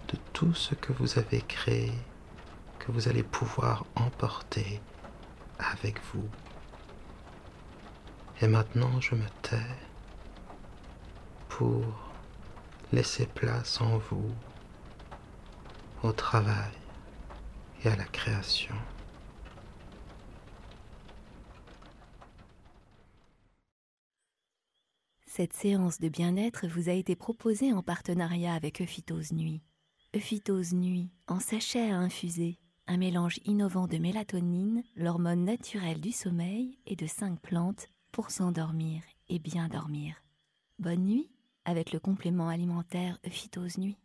de 0.09 0.18
tout 0.34 0.53
ce 0.53 0.76
que 0.76 0.93
vous 0.93 1.18
avez 1.18 1.41
créé, 1.41 1.91
que 2.84 2.91
vous 2.91 3.07
allez 3.07 3.23
pouvoir 3.23 3.86
emporter 3.95 4.81
avec 5.57 6.01
vous. 6.13 6.27
Et 8.41 8.47
maintenant, 8.47 8.99
je 8.99 9.15
me 9.15 9.25
tais 9.41 9.55
pour 11.47 11.86
laisser 12.91 13.25
place 13.25 13.79
en 13.79 13.99
vous 13.99 14.29
au 16.03 16.11
travail 16.11 16.73
et 17.86 17.88
à 17.88 17.95
la 17.95 18.03
création. 18.03 18.75
Cette 25.25 25.53
séance 25.53 25.99
de 26.01 26.09
bien-être 26.09 26.67
vous 26.67 26.89
a 26.89 26.93
été 26.93 27.15
proposée 27.15 27.71
en 27.71 27.81
partenariat 27.81 28.53
avec 28.53 28.81
Euphytose 28.81 29.31
Nuit. 29.31 29.61
Euphytose 30.13 30.73
Nuit, 30.73 31.09
en 31.27 31.39
sachet 31.39 31.89
à 31.89 31.97
infuser, 31.97 32.59
un 32.88 32.97
mélange 32.97 33.39
innovant 33.45 33.88
de 33.88 33.97
mélatonine, 33.97 34.84
l'hormone 34.95 35.45
naturelle 35.45 36.01
du 36.01 36.11
sommeil, 36.11 36.79
et 36.86 36.95
de 36.95 37.07
cinq 37.07 37.39
plantes 37.39 37.88
pour 38.11 38.31
s'endormir 38.31 39.01
et 39.29 39.39
bien 39.39 39.67
dormir. 39.67 40.15
Bonne 40.79 41.05
nuit 41.05 41.29
avec 41.65 41.93
le 41.93 41.99
complément 41.99 42.49
alimentaire 42.49 43.17
Euphytose 43.25 43.77
Nuit. 43.77 43.97